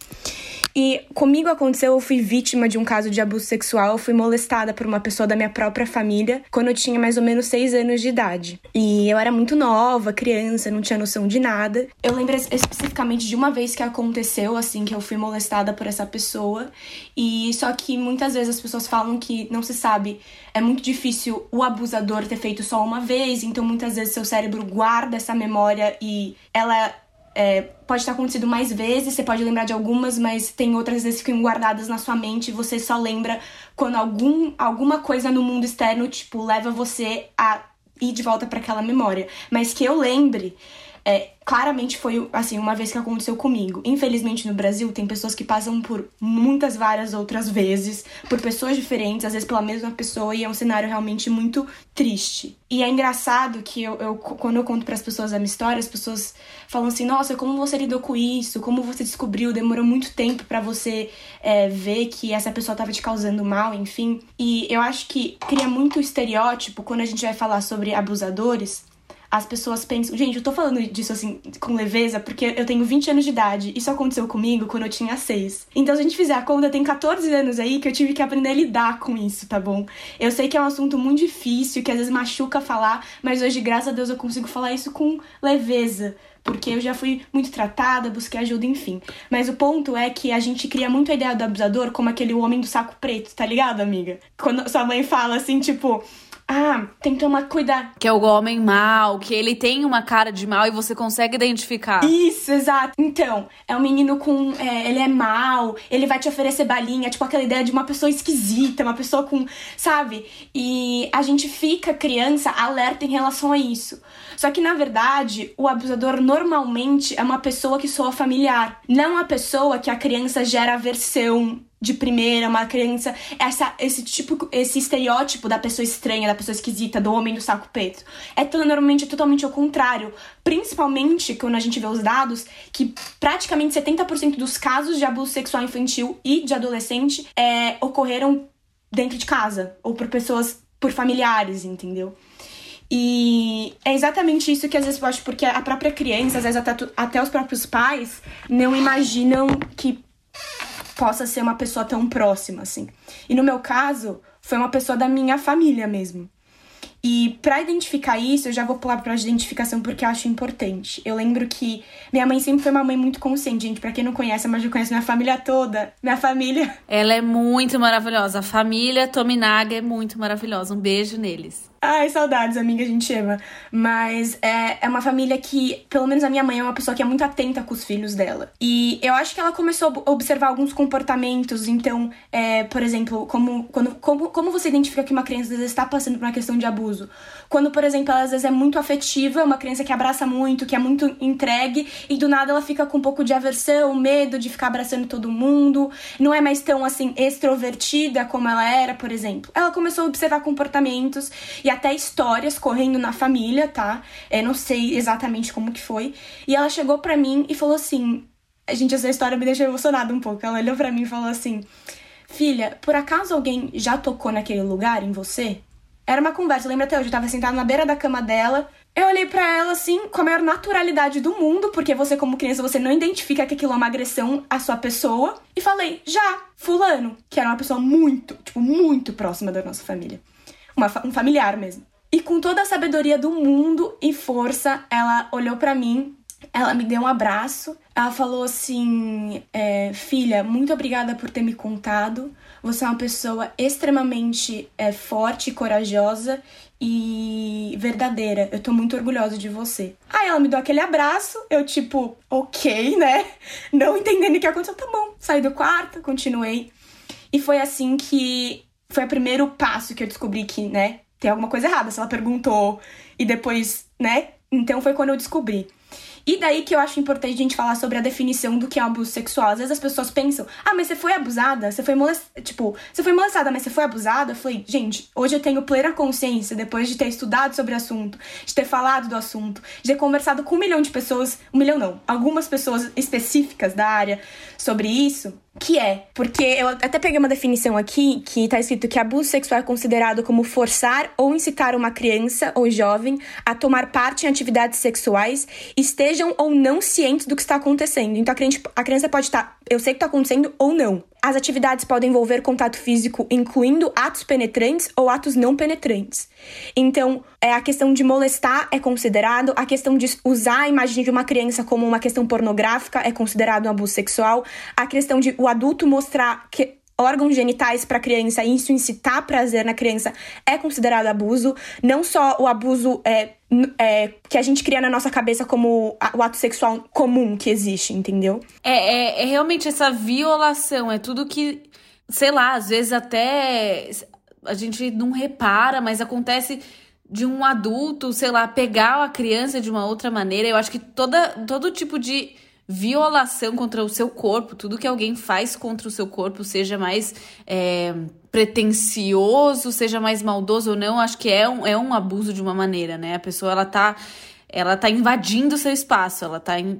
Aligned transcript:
E 0.76 1.02
comigo 1.14 1.50
aconteceu, 1.50 1.94
eu 1.94 2.00
fui 2.00 2.20
vítima 2.20 2.68
de 2.68 2.78
um 2.78 2.84
caso 2.84 3.10
de 3.10 3.22
abuso 3.22 3.46
sexual, 3.46 3.92
eu 3.92 3.98
fui 3.98 4.14
molestada 4.14 4.74
por 4.74 4.88
uma 4.88 5.00
pessoa 5.00 5.28
da 5.28 5.36
minha 5.36 5.50
própria 5.50 5.86
família 5.86 6.44
quando 6.50 6.68
eu 6.68 6.74
tinha 6.74 7.00
mais 7.00 7.18
ou 7.18 7.24
menos 7.24 7.46
seis 7.46 7.74
anos 7.74 8.02
de 8.02 8.10
idade. 8.10 8.60
E 8.74 9.10
eu 9.10 9.18
era 9.18 9.32
muito 9.32 9.56
nova, 9.56 10.12
criança, 10.12 10.72
não 10.72 10.82
tinha 10.82 10.98
noção 10.98 11.28
de 11.28 11.40
nada. 11.40 11.88
Eu 12.02 12.16
lembro 12.16 12.36
especificamente 12.36 13.28
de 13.28 13.36
uma 13.36 13.52
vez 13.52 13.76
que 13.76 13.84
aconteceu, 13.84 14.58
assim, 14.58 14.84
que 14.84 14.96
eu 14.96 15.02
fui 15.02 15.18
molestada 15.18 15.74
por 15.74 15.86
essa 15.86 16.06
pessoa. 16.06 16.72
E 17.16 17.54
só 17.54 17.72
que 17.74 17.98
muitas 17.98 18.34
vezes 18.34 18.56
as 18.56 18.62
pessoas 18.62 18.88
falam 18.88 19.20
que 19.20 19.48
não 19.52 19.62
se 19.62 19.74
sabe, 19.74 20.20
é 20.54 20.62
muito 20.62 20.82
difícil 20.82 21.46
o 21.52 21.62
abusador 21.62 22.26
ter 22.26 22.38
feito 22.38 22.64
só 22.64 22.84
uma 22.84 23.00
vez, 23.00 23.44
então 23.44 23.64
muitas 23.64 23.96
vezes 23.96 24.14
seu 24.14 24.26
cérebro 24.26 24.64
guarda 24.66 25.16
essa 25.18 25.36
memória 25.36 25.96
e 26.02 26.36
ela 26.54 26.94
é, 27.36 27.62
pode 27.62 28.06
ter 28.06 28.12
acontecido 28.12 28.46
mais 28.46 28.72
vezes, 28.72 29.14
você 29.14 29.24
pode 29.24 29.44
lembrar 29.44 29.66
de 29.66 29.74
algumas, 29.74 30.18
mas 30.18 30.52
tem 30.52 30.76
outras 30.76 31.04
vezes 31.04 31.20
que 31.22 31.26
ficam 31.26 31.42
guardadas 31.42 31.88
na 31.88 31.98
sua 31.98 32.16
mente 32.16 32.50
e 32.50 32.54
você 32.54 32.80
só 32.80 32.98
lembra 32.98 33.40
quando 33.76 33.96
algum, 33.96 34.54
alguma 34.58 35.00
coisa 35.00 35.32
no 35.32 35.42
mundo 35.42 35.66
externo, 35.66 36.08
tipo, 36.08 36.46
leva 36.46 36.70
você 36.72 37.28
a 37.38 37.62
ir 38.00 38.12
de 38.12 38.22
volta 38.22 38.46
para 38.46 38.60
aquela 38.60 38.82
memória. 38.82 39.28
Mas 39.50 39.74
que 39.74 39.84
eu 39.84 39.98
lembre, 39.98 40.56
é, 41.06 41.32
claramente 41.44 41.98
foi 41.98 42.30
assim 42.32 42.58
uma 42.58 42.74
vez 42.74 42.92
que 42.92 42.98
aconteceu 42.98 43.36
comigo. 43.36 43.82
Infelizmente 43.84 44.48
no 44.48 44.54
Brasil 44.54 44.92
tem 44.94 45.06
pessoas 45.06 45.36
que 45.36 45.44
passam 45.44 45.82
por 45.82 46.08
muitas 46.20 46.78
várias 46.78 47.14
outras 47.14 47.50
vezes, 47.50 48.06
por 48.30 48.40
pessoas 48.40 48.78
diferentes, 48.78 49.26
às 49.26 49.34
vezes 49.34 49.48
pela 49.48 49.62
mesma 49.62 49.92
pessoa 49.92 50.34
e 50.34 50.44
é 50.44 50.50
um 50.50 50.54
cenário 50.54 50.88
realmente 50.88 51.30
muito 51.30 51.68
triste. 51.94 52.58
E 52.70 52.82
é 52.82 52.90
engraçado 52.90 53.62
que 53.62 53.84
eu, 53.84 53.96
eu 53.96 54.16
quando 54.16 54.56
eu 54.56 54.64
conto 54.64 54.86
para 54.86 54.96
as 54.96 55.02
pessoas 55.02 55.34
a 55.34 55.38
minha 55.38 55.46
história, 55.46 55.80
as 55.80 55.88
pessoas 55.88 56.34
falam 56.68 56.88
assim: 56.88 57.06
"Nossa, 57.06 57.36
como 57.36 57.58
você 57.58 57.78
lidou 57.78 58.00
com 58.00 58.16
isso? 58.16 58.62
Como 58.62 58.82
você 58.82 59.04
descobriu? 59.04 59.52
Demorou 59.52 59.84
muito 59.86 60.14
tempo 60.14 60.46
para 60.46 60.62
você 60.62 61.10
é, 61.42 61.68
ver 61.68 62.06
que 62.08 62.34
essa 62.34 62.52
pessoa 62.52 62.74
estava 62.74 62.92
te 62.92 63.02
causando 63.02 63.44
mal, 63.44 63.74
enfim". 63.74 64.22
E 64.40 64.68
eu 64.74 64.80
acho 64.80 65.08
que 65.08 65.38
cria 65.48 65.68
muito 65.68 66.00
estereótipo 66.00 66.82
quando 66.82 67.02
a 67.02 67.06
gente 67.06 67.24
vai 67.24 67.34
falar 67.34 67.62
sobre 67.62 67.94
abusadores 67.94 68.93
as 69.34 69.48
pessoas 69.48 69.84
pensam. 69.84 70.16
Gente, 70.16 70.38
eu 70.38 70.44
tô 70.44 70.52
falando 70.52 70.80
disso 70.80 71.12
assim 71.12 71.42
com 71.60 71.74
leveza 71.74 72.20
porque 72.20 72.54
eu 72.56 72.68
tenho 72.68 72.86
20 72.86 73.10
anos 73.10 73.24
de 73.24 73.32
idade. 73.32 73.74
Isso 73.76 73.90
aconteceu 73.90 74.28
comigo 74.28 74.68
quando 74.68 74.84
eu 74.84 74.90
tinha 74.90 75.18
6. 75.18 75.70
Então, 75.76 75.96
se 75.96 76.02
a 76.02 76.04
gente 76.04 76.16
fizer 76.16 76.36
a 76.36 76.44
conta, 76.44 76.70
tem 76.70 76.84
14 76.84 77.34
anos 77.34 77.60
aí 77.60 77.80
que 77.80 77.88
eu 77.88 77.92
tive 77.92 78.14
que 78.14 78.22
aprender 78.22 78.50
a 78.50 78.54
lidar 78.54 79.00
com 79.00 79.18
isso, 79.18 79.48
tá 79.48 79.60
bom? 79.60 79.88
Eu 80.20 80.30
sei 80.30 80.48
que 80.48 80.56
é 80.56 80.62
um 80.62 80.66
assunto 80.66 81.00
muito 81.00 81.18
difícil, 81.18 81.82
que 81.82 81.90
às 81.90 81.98
vezes 81.98 82.14
machuca 82.14 82.62
falar, 82.62 83.04
mas 83.24 83.42
hoje, 83.42 83.60
graças 83.60 83.88
a 83.88 83.92
Deus, 83.92 84.12
eu 84.12 84.18
consigo 84.18 84.48
falar 84.48 84.72
isso 84.72 84.92
com 84.92 85.20
leveza 85.42 86.16
porque 86.44 86.72
eu 86.72 86.82
já 86.82 86.94
fui 86.94 87.22
muito 87.32 87.50
tratada, 87.52 88.10
busquei 88.10 88.42
ajuda, 88.42 88.66
enfim. 88.66 89.02
Mas 89.30 89.48
o 89.48 89.54
ponto 89.54 89.96
é 89.96 90.10
que 90.10 90.32
a 90.32 90.40
gente 90.40 90.68
cria 90.68 90.90
muito 90.90 91.10
a 91.10 91.16
ideia 91.16 91.36
do 91.36 91.44
abusador 91.44 91.92
como 91.92 92.10
aquele 92.10 92.34
homem 92.34 92.60
do 92.60 92.68
saco 92.68 92.96
preto, 93.00 93.34
tá 93.34 93.46
ligado, 93.46 93.80
amiga? 93.80 94.20
Quando 94.38 94.68
sua 94.70 94.84
mãe 94.84 95.04
fala 95.04 95.38
assim, 95.38 95.60
tipo, 95.60 96.04
ah, 96.48 96.88
tem 97.02 97.14
que 97.14 97.20
tomar 97.20 97.44
cuidado. 97.44 97.92
Que 97.98 98.08
é 98.08 98.12
o 98.12 98.22
homem 98.22 98.60
mal, 98.60 99.18
que 99.20 99.34
ele 99.34 99.56
tem 99.56 99.86
uma 99.86 100.02
cara 100.02 100.32
de 100.32 100.46
mal 100.46 100.68
e 100.68 100.72
você 100.72 100.94
consegue 100.94 101.36
identificar. 101.36 102.04
Isso, 102.04 102.52
exato. 102.52 102.94
Então, 102.98 103.48
é 103.68 103.76
um 103.76 103.80
menino 103.80 104.18
com. 104.18 104.54
É, 104.60 104.90
ele 104.90 105.00
é 105.00 105.08
mal, 105.08 105.76
ele 105.90 106.06
vai 106.06 106.20
te 106.20 106.28
oferecer 106.28 106.66
balinha, 106.66 107.10
tipo 107.10 107.24
aquela 107.24 107.44
ideia 107.44 107.64
de 107.64 107.72
uma 107.72 107.86
pessoa 107.86 108.10
esquisita, 108.10 108.84
uma 108.84 108.94
pessoa 108.94 109.24
com. 109.24 109.46
Sabe? 109.78 110.26
E 110.54 111.10
a 111.14 111.22
gente 111.22 111.48
fica, 111.48 111.94
criança, 111.94 112.52
alerta 112.52 113.06
em 113.06 113.10
relação 113.10 113.52
a 113.52 113.58
isso. 113.58 114.02
Só 114.36 114.52
que, 114.52 114.60
na 114.60 114.74
verdade, 114.74 115.54
o 115.58 115.68
abusador 115.68 116.20
normalmente 116.20 117.18
é 117.18 117.24
uma 117.24 117.40
pessoa 117.40 117.80
que 117.80 117.88
soa 117.88 118.12
familiar, 118.12 118.82
não 118.88 119.14
uma 119.14 119.26
pessoa 119.26 119.80
que 119.80 119.90
a 119.90 119.96
criança 119.96 120.44
gera 120.44 120.74
aversão 120.74 121.62
de 121.84 121.94
primeira, 121.94 122.48
uma 122.48 122.66
criança, 122.66 123.14
essa, 123.38 123.74
esse 123.78 124.04
tipo, 124.04 124.48
esse 124.54 124.80
estereótipo 124.80 125.50
da 125.50 125.60
pessoa 125.60 125.84
estranha, 125.84 126.30
da 126.30 126.34
pessoa 126.34 126.56
esquisita, 126.56 127.02
do 127.02 127.12
homem 127.12 127.34
do 127.34 127.42
saco 127.42 127.68
preto. 127.74 128.06
É 128.38 128.48
normalmente 128.58 129.06
totalmente 129.06 129.44
ao 129.44 129.52
contrário. 129.52 130.14
Principalmente 130.46 131.36
quando 131.36 131.56
a 131.56 131.60
gente 131.60 131.82
vê 131.82 131.86
os 131.86 132.02
dados 132.02 132.46
que 132.72 132.96
praticamente 133.20 133.78
70% 133.78 134.38
dos 134.38 134.58
casos 134.58 134.98
de 134.98 135.04
abuso 135.04 135.34
sexual 135.34 135.62
infantil 135.62 136.18
e 136.24 136.46
de 136.46 136.54
adolescente 136.54 137.28
é, 137.38 137.76
ocorreram 137.82 138.48
dentro 138.90 139.18
de 139.18 139.26
casa, 139.26 139.76
ou 139.84 139.94
por 139.94 140.08
pessoas, 140.08 140.64
por 140.80 140.94
familiares, 140.94 141.66
entendeu? 141.66 142.16
E 142.90 143.74
é 143.84 143.94
exatamente 143.94 144.50
isso 144.54 144.70
que 144.70 144.78
às 144.78 144.86
vezes 144.86 145.02
eu 145.02 145.08
acho, 145.08 145.22
porque 145.24 145.46
a 145.46 145.62
própria 145.62 145.92
criança, 145.92 146.38
às 146.38 146.46
vezes 146.46 146.56
até, 146.56 146.78
até 146.96 147.22
os 147.22 147.28
próprios 147.28 147.66
pais, 147.66 148.22
não 148.48 148.74
imaginam 148.74 149.48
que 149.76 150.02
possa 150.96 151.26
ser 151.26 151.42
uma 151.42 151.56
pessoa 151.56 151.86
tão 151.86 152.08
próxima, 152.08 152.62
assim. 152.62 152.88
E 153.28 153.36
no 153.36 153.44
meu 153.44 153.60
caso, 153.60 154.22
foi 154.42 154.58
uma 154.58 154.70
pessoa 154.70 154.98
da 154.98 155.08
minha 155.08 155.38
família 155.38 155.88
mesmo. 155.88 156.30
E 157.06 157.38
para 157.42 157.62
identificar 157.62 158.18
isso, 158.18 158.48
eu 158.48 158.54
já 158.54 158.64
vou 158.64 158.78
pular 158.78 159.02
para 159.02 159.14
identificação 159.14 159.82
porque 159.82 160.06
eu 160.06 160.10
acho 160.10 160.30
importante. 160.30 161.02
Eu 161.04 161.16
lembro 161.16 161.46
que 161.48 161.84
minha 162.14 162.26
mãe 162.26 162.40
sempre 162.40 162.64
foi 162.64 162.72
uma 162.72 162.84
mãe 162.84 162.96
muito 162.96 163.20
consciente, 163.20 163.68
gente. 163.68 163.82
Para 163.82 163.92
quem 163.92 164.06
não 164.06 164.14
conhece, 164.14 164.48
mas 164.48 164.64
eu 164.64 164.72
conheço 164.72 164.94
minha 164.94 165.02
família 165.02 165.38
toda. 165.38 165.94
Minha 166.02 166.16
família. 166.16 166.78
Ela 166.88 167.14
é 167.14 167.22
muito 167.22 167.78
maravilhosa. 167.78 168.40
A 168.40 168.42
família 168.42 169.06
Tominaga 169.06 169.76
é 169.76 169.82
muito 169.82 170.18
maravilhosa. 170.18 170.74
Um 170.74 170.80
beijo 170.80 171.18
neles. 171.18 171.73
Ai, 171.86 172.08
saudades, 172.08 172.56
amiga, 172.56 172.82
a 172.82 172.88
gente 172.88 173.14
ama. 173.14 173.38
Mas 173.70 174.38
é, 174.42 174.86
é 174.86 174.88
uma 174.88 175.02
família 175.02 175.38
que, 175.38 175.86
pelo 175.90 176.08
menos 176.08 176.24
a 176.24 176.30
minha 176.30 176.42
mãe 176.42 176.58
é 176.58 176.64
uma 176.64 176.72
pessoa 176.72 176.96
que 176.96 177.02
é 177.02 177.06
muito 177.06 177.22
atenta 177.26 177.62
com 177.62 177.74
os 177.74 177.84
filhos 177.84 178.16
dela. 178.16 178.54
E 178.62 178.98
eu 179.02 179.14
acho 179.14 179.36
que 179.36 179.42
ela 179.42 179.52
começou 179.52 180.02
a 180.06 180.10
observar 180.10 180.48
alguns 180.48 180.72
comportamentos. 180.72 181.68
Então, 181.68 182.10
é, 182.32 182.64
por 182.64 182.82
exemplo, 182.82 183.26
como, 183.26 183.66
quando, 183.66 183.96
como, 183.96 184.30
como 184.30 184.50
você 184.50 184.70
identifica 184.70 185.04
que 185.04 185.12
uma 185.12 185.24
criança 185.24 185.52
às 185.52 185.58
vezes 185.58 185.66
está 185.66 185.86
passando 185.86 186.18
por 186.18 186.24
uma 186.24 186.32
questão 186.32 186.58
de 186.58 186.66
abuso? 186.66 187.10
Quando, 187.50 187.70
por 187.70 187.84
exemplo, 187.84 188.14
ela 188.14 188.24
às 188.24 188.32
vezes 188.32 188.46
é 188.46 188.50
muito 188.50 188.80
afetiva, 188.80 189.44
uma 189.44 189.58
criança 189.58 189.84
que 189.84 189.92
abraça 189.92 190.26
muito, 190.26 190.66
que 190.66 190.78
é 190.78 190.80
muito 190.80 191.18
entregue, 191.20 191.86
e 192.10 192.16
do 192.16 192.30
nada 192.30 192.52
ela 192.52 192.62
fica 192.62 192.86
com 192.86 192.98
um 192.98 193.02
pouco 193.02 193.26
de 193.26 193.34
aversão, 193.34 193.94
medo 193.94 194.40
de 194.40 194.50
ficar 194.50 194.68
abraçando 194.68 195.06
todo 195.06 195.30
mundo, 195.30 195.92
não 196.18 196.34
é 196.34 196.40
mais 196.40 196.62
tão 196.62 196.86
assim 196.86 197.14
extrovertida 197.18 198.24
como 198.24 198.48
ela 198.48 198.64
era, 198.64 198.94
por 198.94 199.12
exemplo. 199.12 199.52
Ela 199.54 199.70
começou 199.70 200.06
a 200.06 200.08
observar 200.08 200.40
comportamentos 200.40 201.30
e 201.62 201.73
até 201.74 201.94
histórias 201.94 202.58
correndo 202.58 202.98
na 202.98 203.12
família, 203.12 203.68
tá? 203.68 204.02
Eu 204.30 204.40
é, 204.40 204.42
não 204.42 204.54
sei 204.54 204.98
exatamente 204.98 205.52
como 205.54 205.72
que 205.72 205.82
foi. 205.82 206.14
E 206.48 206.56
ela 206.56 206.70
chegou 206.70 207.00
pra 207.00 207.18
mim 207.18 207.46
e 207.50 207.56
falou 207.56 207.76
assim: 207.76 208.26
Gente, 208.72 208.96
essa 208.96 209.10
história 209.10 209.38
me 209.38 209.46
deixou 209.46 209.66
emocionada 209.66 210.14
um 210.14 210.20
pouco. 210.20 210.46
Ela 210.46 210.60
olhou 210.60 210.76
pra 210.76 210.92
mim 210.92 211.04
e 211.04 211.06
falou 211.06 211.30
assim: 211.30 211.64
Filha, 212.28 212.78
por 212.82 212.96
acaso 212.96 213.34
alguém 213.34 213.70
já 213.74 213.98
tocou 213.98 214.32
naquele 214.32 214.62
lugar 214.62 215.04
em 215.04 215.12
você? 215.12 215.60
Era 216.06 216.20
uma 216.20 216.32
conversa, 216.32 216.68
lembra 216.68 216.86
até 216.86 216.98
hoje, 216.98 217.08
eu 217.08 217.12
tava 217.12 217.30
sentada 217.30 217.56
na 217.56 217.64
beira 217.64 217.86
da 217.86 217.96
cama 217.96 218.22
dela. 218.22 218.70
Eu 218.96 219.08
olhei 219.08 219.26
para 219.26 219.58
ela 219.58 219.72
assim, 219.72 220.08
com 220.10 220.22
a 220.22 220.24
maior 220.24 220.42
naturalidade 220.42 221.20
do 221.20 221.32
mundo, 221.32 221.70
porque 221.70 221.96
você, 221.96 222.16
como 222.16 222.38
criança, 222.38 222.62
você 222.62 222.78
não 222.78 222.92
identifica 222.92 223.46
que 223.46 223.54
aquilo 223.56 223.74
é 223.74 223.76
uma 223.76 223.88
agressão 223.88 224.46
à 224.50 224.60
sua 224.60 224.78
pessoa. 224.78 225.42
E 225.56 225.62
falei, 225.62 226.02
já, 226.06 226.44
Fulano, 226.56 227.18
que 227.30 227.40
era 227.40 227.50
uma 227.50 227.56
pessoa 227.58 227.80
muito, 227.80 228.36
tipo, 228.44 228.60
muito 228.60 229.14
próxima 229.14 229.52
da 229.52 229.64
nossa 229.64 229.84
família 229.84 230.20
uma, 230.76 230.92
um 231.06 231.12
familiar 231.12 231.58
mesmo. 231.58 231.86
E 232.12 232.20
com 232.22 232.40
toda 232.40 232.62
a 232.62 232.66
sabedoria 232.66 233.18
do 233.18 233.32
mundo 233.32 233.98
e 234.02 234.14
força, 234.14 234.86
ela 234.90 235.28
olhou 235.32 235.58
para 235.58 235.74
mim, 235.74 236.16
ela 236.52 236.74
me 236.74 236.84
deu 236.84 237.02
um 237.02 237.08
abraço, 237.08 237.76
ela 237.96 238.12
falou 238.12 238.44
assim: 238.44 239.42
é, 239.52 239.92
Filha, 239.94 240.44
muito 240.44 240.72
obrigada 240.72 241.16
por 241.16 241.30
ter 241.30 241.42
me 241.42 241.54
contado. 241.54 242.32
Você 242.62 242.86
é 242.86 242.88
uma 242.88 242.98
pessoa 242.98 243.52
extremamente 243.58 244.70
é, 244.78 244.92
forte, 244.92 245.52
corajosa 245.52 246.42
e 246.80 247.76
verdadeira. 247.80 248.48
Eu 248.52 248.60
tô 248.60 248.72
muito 248.72 248.96
orgulhosa 248.96 249.38
de 249.38 249.50
você. 249.50 249.96
Aí 250.10 250.28
ela 250.28 250.40
me 250.40 250.48
deu 250.48 250.60
aquele 250.60 250.80
abraço, 250.80 251.38
eu 251.50 251.66
tipo, 251.66 252.18
ok, 252.30 252.96
né? 252.96 253.26
Não 253.72 253.98
entendendo 253.98 254.36
o 254.36 254.40
que 254.40 254.48
aconteceu, 254.48 254.76
tá 254.76 254.86
bom. 254.92 255.16
Saí 255.20 255.42
do 255.42 255.52
quarto, 255.52 256.02
continuei. 256.02 256.72
E 257.32 257.40
foi 257.40 257.60
assim 257.60 257.98
que 257.98 258.64
foi 258.94 259.06
o 259.06 259.08
primeiro 259.08 259.48
passo 259.50 259.96
que 259.96 260.04
eu 260.04 260.08
descobri 260.08 260.46
que, 260.46 260.68
né, 260.68 261.00
tem 261.20 261.32
alguma 261.32 261.50
coisa 261.50 261.68
errada. 261.68 261.90
Se 261.90 262.00
ela 262.00 262.08
perguntou 262.08 262.80
e 263.18 263.26
depois, 263.26 263.86
né? 264.00 264.30
Então 264.52 264.82
foi 264.82 264.94
quando 264.94 265.10
eu 265.10 265.18
descobri. 265.18 265.68
E 266.26 266.38
daí 266.38 266.62
que 266.62 266.74
eu 266.74 266.80
acho 266.80 267.00
importante 267.00 267.34
a 267.34 267.38
gente 267.38 267.56
falar 267.56 267.76
sobre 267.76 267.98
a 267.98 268.02
definição 268.02 268.58
do 268.58 268.68
que 268.68 268.80
é 268.80 268.84
um 268.84 268.88
abuso 268.88 269.12
sexual. 269.12 269.50
Às 269.50 269.58
vezes 269.58 269.72
as 269.74 269.80
pessoas 269.80 270.10
pensam, 270.10 270.46
ah, 270.64 270.74
mas 270.74 270.88
você 270.88 270.96
foi 270.96 271.12
abusada? 271.12 271.70
Você 271.70 271.84
foi 271.84 271.96
molestada? 271.96 272.42
Tipo, 272.42 272.76
você 272.94 273.04
foi 273.04 273.12
molestada, 273.12 273.52
mas 273.52 273.62
você 273.62 273.70
foi 273.70 273.84
abusada? 273.84 274.32
Eu 274.32 274.36
falei, 274.36 274.64
gente, 274.66 275.10
hoje 275.14 275.36
eu 275.36 275.42
tenho 275.42 275.62
plena 275.64 275.92
consciência, 275.92 276.56
depois 276.56 276.88
de 276.88 276.96
ter 276.96 277.08
estudado 277.08 277.54
sobre 277.54 277.74
o 277.74 277.78
assunto, 277.78 278.18
de 278.46 278.56
ter 278.56 278.64
falado 278.64 279.10
do 279.10 279.16
assunto, 279.18 279.62
de 279.82 279.92
ter 279.92 279.98
conversado 279.98 280.44
com 280.44 280.56
um 280.56 280.60
milhão 280.60 280.82
de 280.82 280.92
pessoas, 280.92 281.40
um 281.54 281.58
milhão 281.58 281.78
não, 281.78 282.00
algumas 282.08 282.48
pessoas 282.48 282.90
específicas 282.96 283.74
da 283.74 283.88
área 283.88 284.22
sobre 284.58 284.88
isso, 284.88 285.38
que 285.60 285.78
é, 285.78 286.08
porque 286.14 286.44
eu 286.44 286.68
até 286.68 287.00
peguei 287.00 287.20
uma 287.20 287.28
definição 287.28 287.76
aqui 287.76 288.22
que 288.26 288.48
tá 288.48 288.60
escrito 288.60 288.88
que 288.88 289.00
abuso 289.00 289.30
sexual 289.30 289.60
é 289.60 289.64
considerado 289.64 290.24
como 290.24 290.44
forçar 290.44 291.12
ou 291.18 291.36
incitar 291.36 291.76
uma 291.76 291.92
criança 291.92 292.52
ou 292.56 292.70
jovem 292.70 293.20
a 293.46 293.54
tomar 293.54 293.92
parte 293.92 294.26
em 294.26 294.30
atividades 294.30 294.80
sexuais, 294.80 295.48
esteja 295.78 296.14
estejam 296.14 296.36
ou 296.38 296.52
não 296.52 296.82
cientes 296.82 297.26
do 297.26 297.36
que 297.36 297.42
está 297.42 297.56
acontecendo. 297.56 298.18
Então 298.18 298.32
a 298.32 298.36
criança, 298.36 298.60
a 298.76 298.84
criança 298.84 299.10
pode 299.10 299.26
estar, 299.26 299.44
tá, 299.44 299.58
eu 299.70 299.80
sei 299.80 299.94
que 299.94 299.98
está 299.98 300.06
acontecendo 300.06 300.54
ou 300.60 300.74
não. 300.74 301.04
As 301.26 301.38
atividades 301.38 301.86
podem 301.86 302.10
envolver 302.10 302.42
contato 302.42 302.78
físico, 302.78 303.26
incluindo 303.32 303.94
atos 303.96 304.26
penetrantes 304.26 304.90
ou 304.94 305.10
atos 305.10 305.36
não 305.36 305.56
penetrantes. 305.56 306.28
Então, 306.76 307.24
é 307.42 307.54
a 307.54 307.62
questão 307.62 307.94
de 307.94 308.04
molestar 308.04 308.68
é 308.72 308.78
considerado, 308.78 309.54
a 309.56 309.66
questão 309.66 309.98
de 309.98 310.18
usar 310.26 310.64
a 310.64 310.68
imagem 310.68 311.02
de 311.02 311.10
uma 311.10 311.24
criança 311.24 311.64
como 311.64 311.88
uma 311.88 311.98
questão 311.98 312.28
pornográfica 312.28 313.00
é 313.06 313.12
considerado 313.14 313.68
um 313.68 313.70
abuso 313.70 313.94
sexual, 313.94 314.44
a 314.76 314.86
questão 314.86 315.22
de 315.22 315.34
o 315.44 315.48
adulto 315.48 315.86
mostrar 315.86 316.48
que 316.50 316.78
órgãos 316.98 317.36
genitais 317.36 317.84
para 317.84 318.00
criança 318.00 318.44
e 318.44 318.56
isso 318.56 318.72
incitar 318.72 319.26
prazer 319.28 319.66
na 319.66 319.74
criança 319.74 320.14
é 320.46 320.58
considerado 320.58 321.08
abuso. 321.08 321.54
Não 321.82 322.04
só 322.04 322.38
o 322.40 322.48
abuso 322.48 323.02
é, 323.04 323.32
é, 323.78 324.14
que 324.30 324.38
a 324.38 324.42
gente 324.42 324.64
cria 324.64 324.80
na 324.80 324.90
nossa 324.90 325.10
cabeça 325.10 325.44
como 325.44 325.98
o 326.14 326.24
ato 326.24 326.38
sexual 326.38 326.86
comum 326.92 327.36
que 327.36 327.50
existe, 327.50 327.94
entendeu? 327.94 328.40
É, 328.64 328.72
é, 328.72 329.24
é 329.24 329.26
realmente 329.26 329.68
essa 329.68 329.92
violação, 329.92 330.92
é 330.92 330.98
tudo 330.98 331.26
que, 331.26 331.64
sei 332.08 332.32
lá, 332.32 332.54
às 332.54 332.70
vezes 332.70 332.94
até 332.94 333.90
a 334.46 334.54
gente 334.54 334.92
não 334.92 335.12
repara, 335.12 335.82
mas 335.82 336.00
acontece 336.00 336.62
de 337.10 337.26
um 337.26 337.44
adulto, 337.44 338.14
sei 338.14 338.32
lá, 338.32 338.48
pegar 338.48 339.04
a 339.04 339.10
criança 339.10 339.60
de 339.60 339.70
uma 339.70 339.86
outra 339.86 340.10
maneira. 340.10 340.48
Eu 340.48 340.56
acho 340.56 340.72
que 340.72 340.80
toda, 340.80 341.30
todo 341.46 341.70
tipo 341.70 342.00
de 342.00 342.36
violação 342.68 343.56
contra 343.56 343.84
o 343.84 343.90
seu 343.90 344.10
corpo, 344.10 344.56
tudo 344.56 344.78
que 344.78 344.88
alguém 344.88 345.16
faz 345.16 345.56
contra 345.56 345.88
o 345.88 345.92
seu 345.92 346.08
corpo, 346.08 346.44
seja 346.44 346.78
mais 346.78 347.14
é, 347.46 347.94
pretencioso, 348.32 349.72
seja 349.72 350.00
mais 350.00 350.22
maldoso 350.22 350.72
ou 350.72 350.76
não, 350.76 351.00
acho 351.00 351.18
que 351.18 351.30
é 351.30 351.48
um, 351.48 351.68
é 351.68 351.78
um 351.78 351.94
abuso 351.94 352.34
de 352.34 352.42
uma 352.42 352.54
maneira, 352.54 352.98
né? 352.98 353.16
A 353.16 353.20
pessoa, 353.20 353.52
ela 353.52 353.66
tá, 353.66 353.96
ela 354.48 354.78
tá 354.78 354.90
invadindo 354.90 355.56
o 355.56 355.58
seu 355.58 355.74
espaço, 355.74 356.24
ela 356.24 356.40
tá 356.40 356.60
in, 356.60 356.80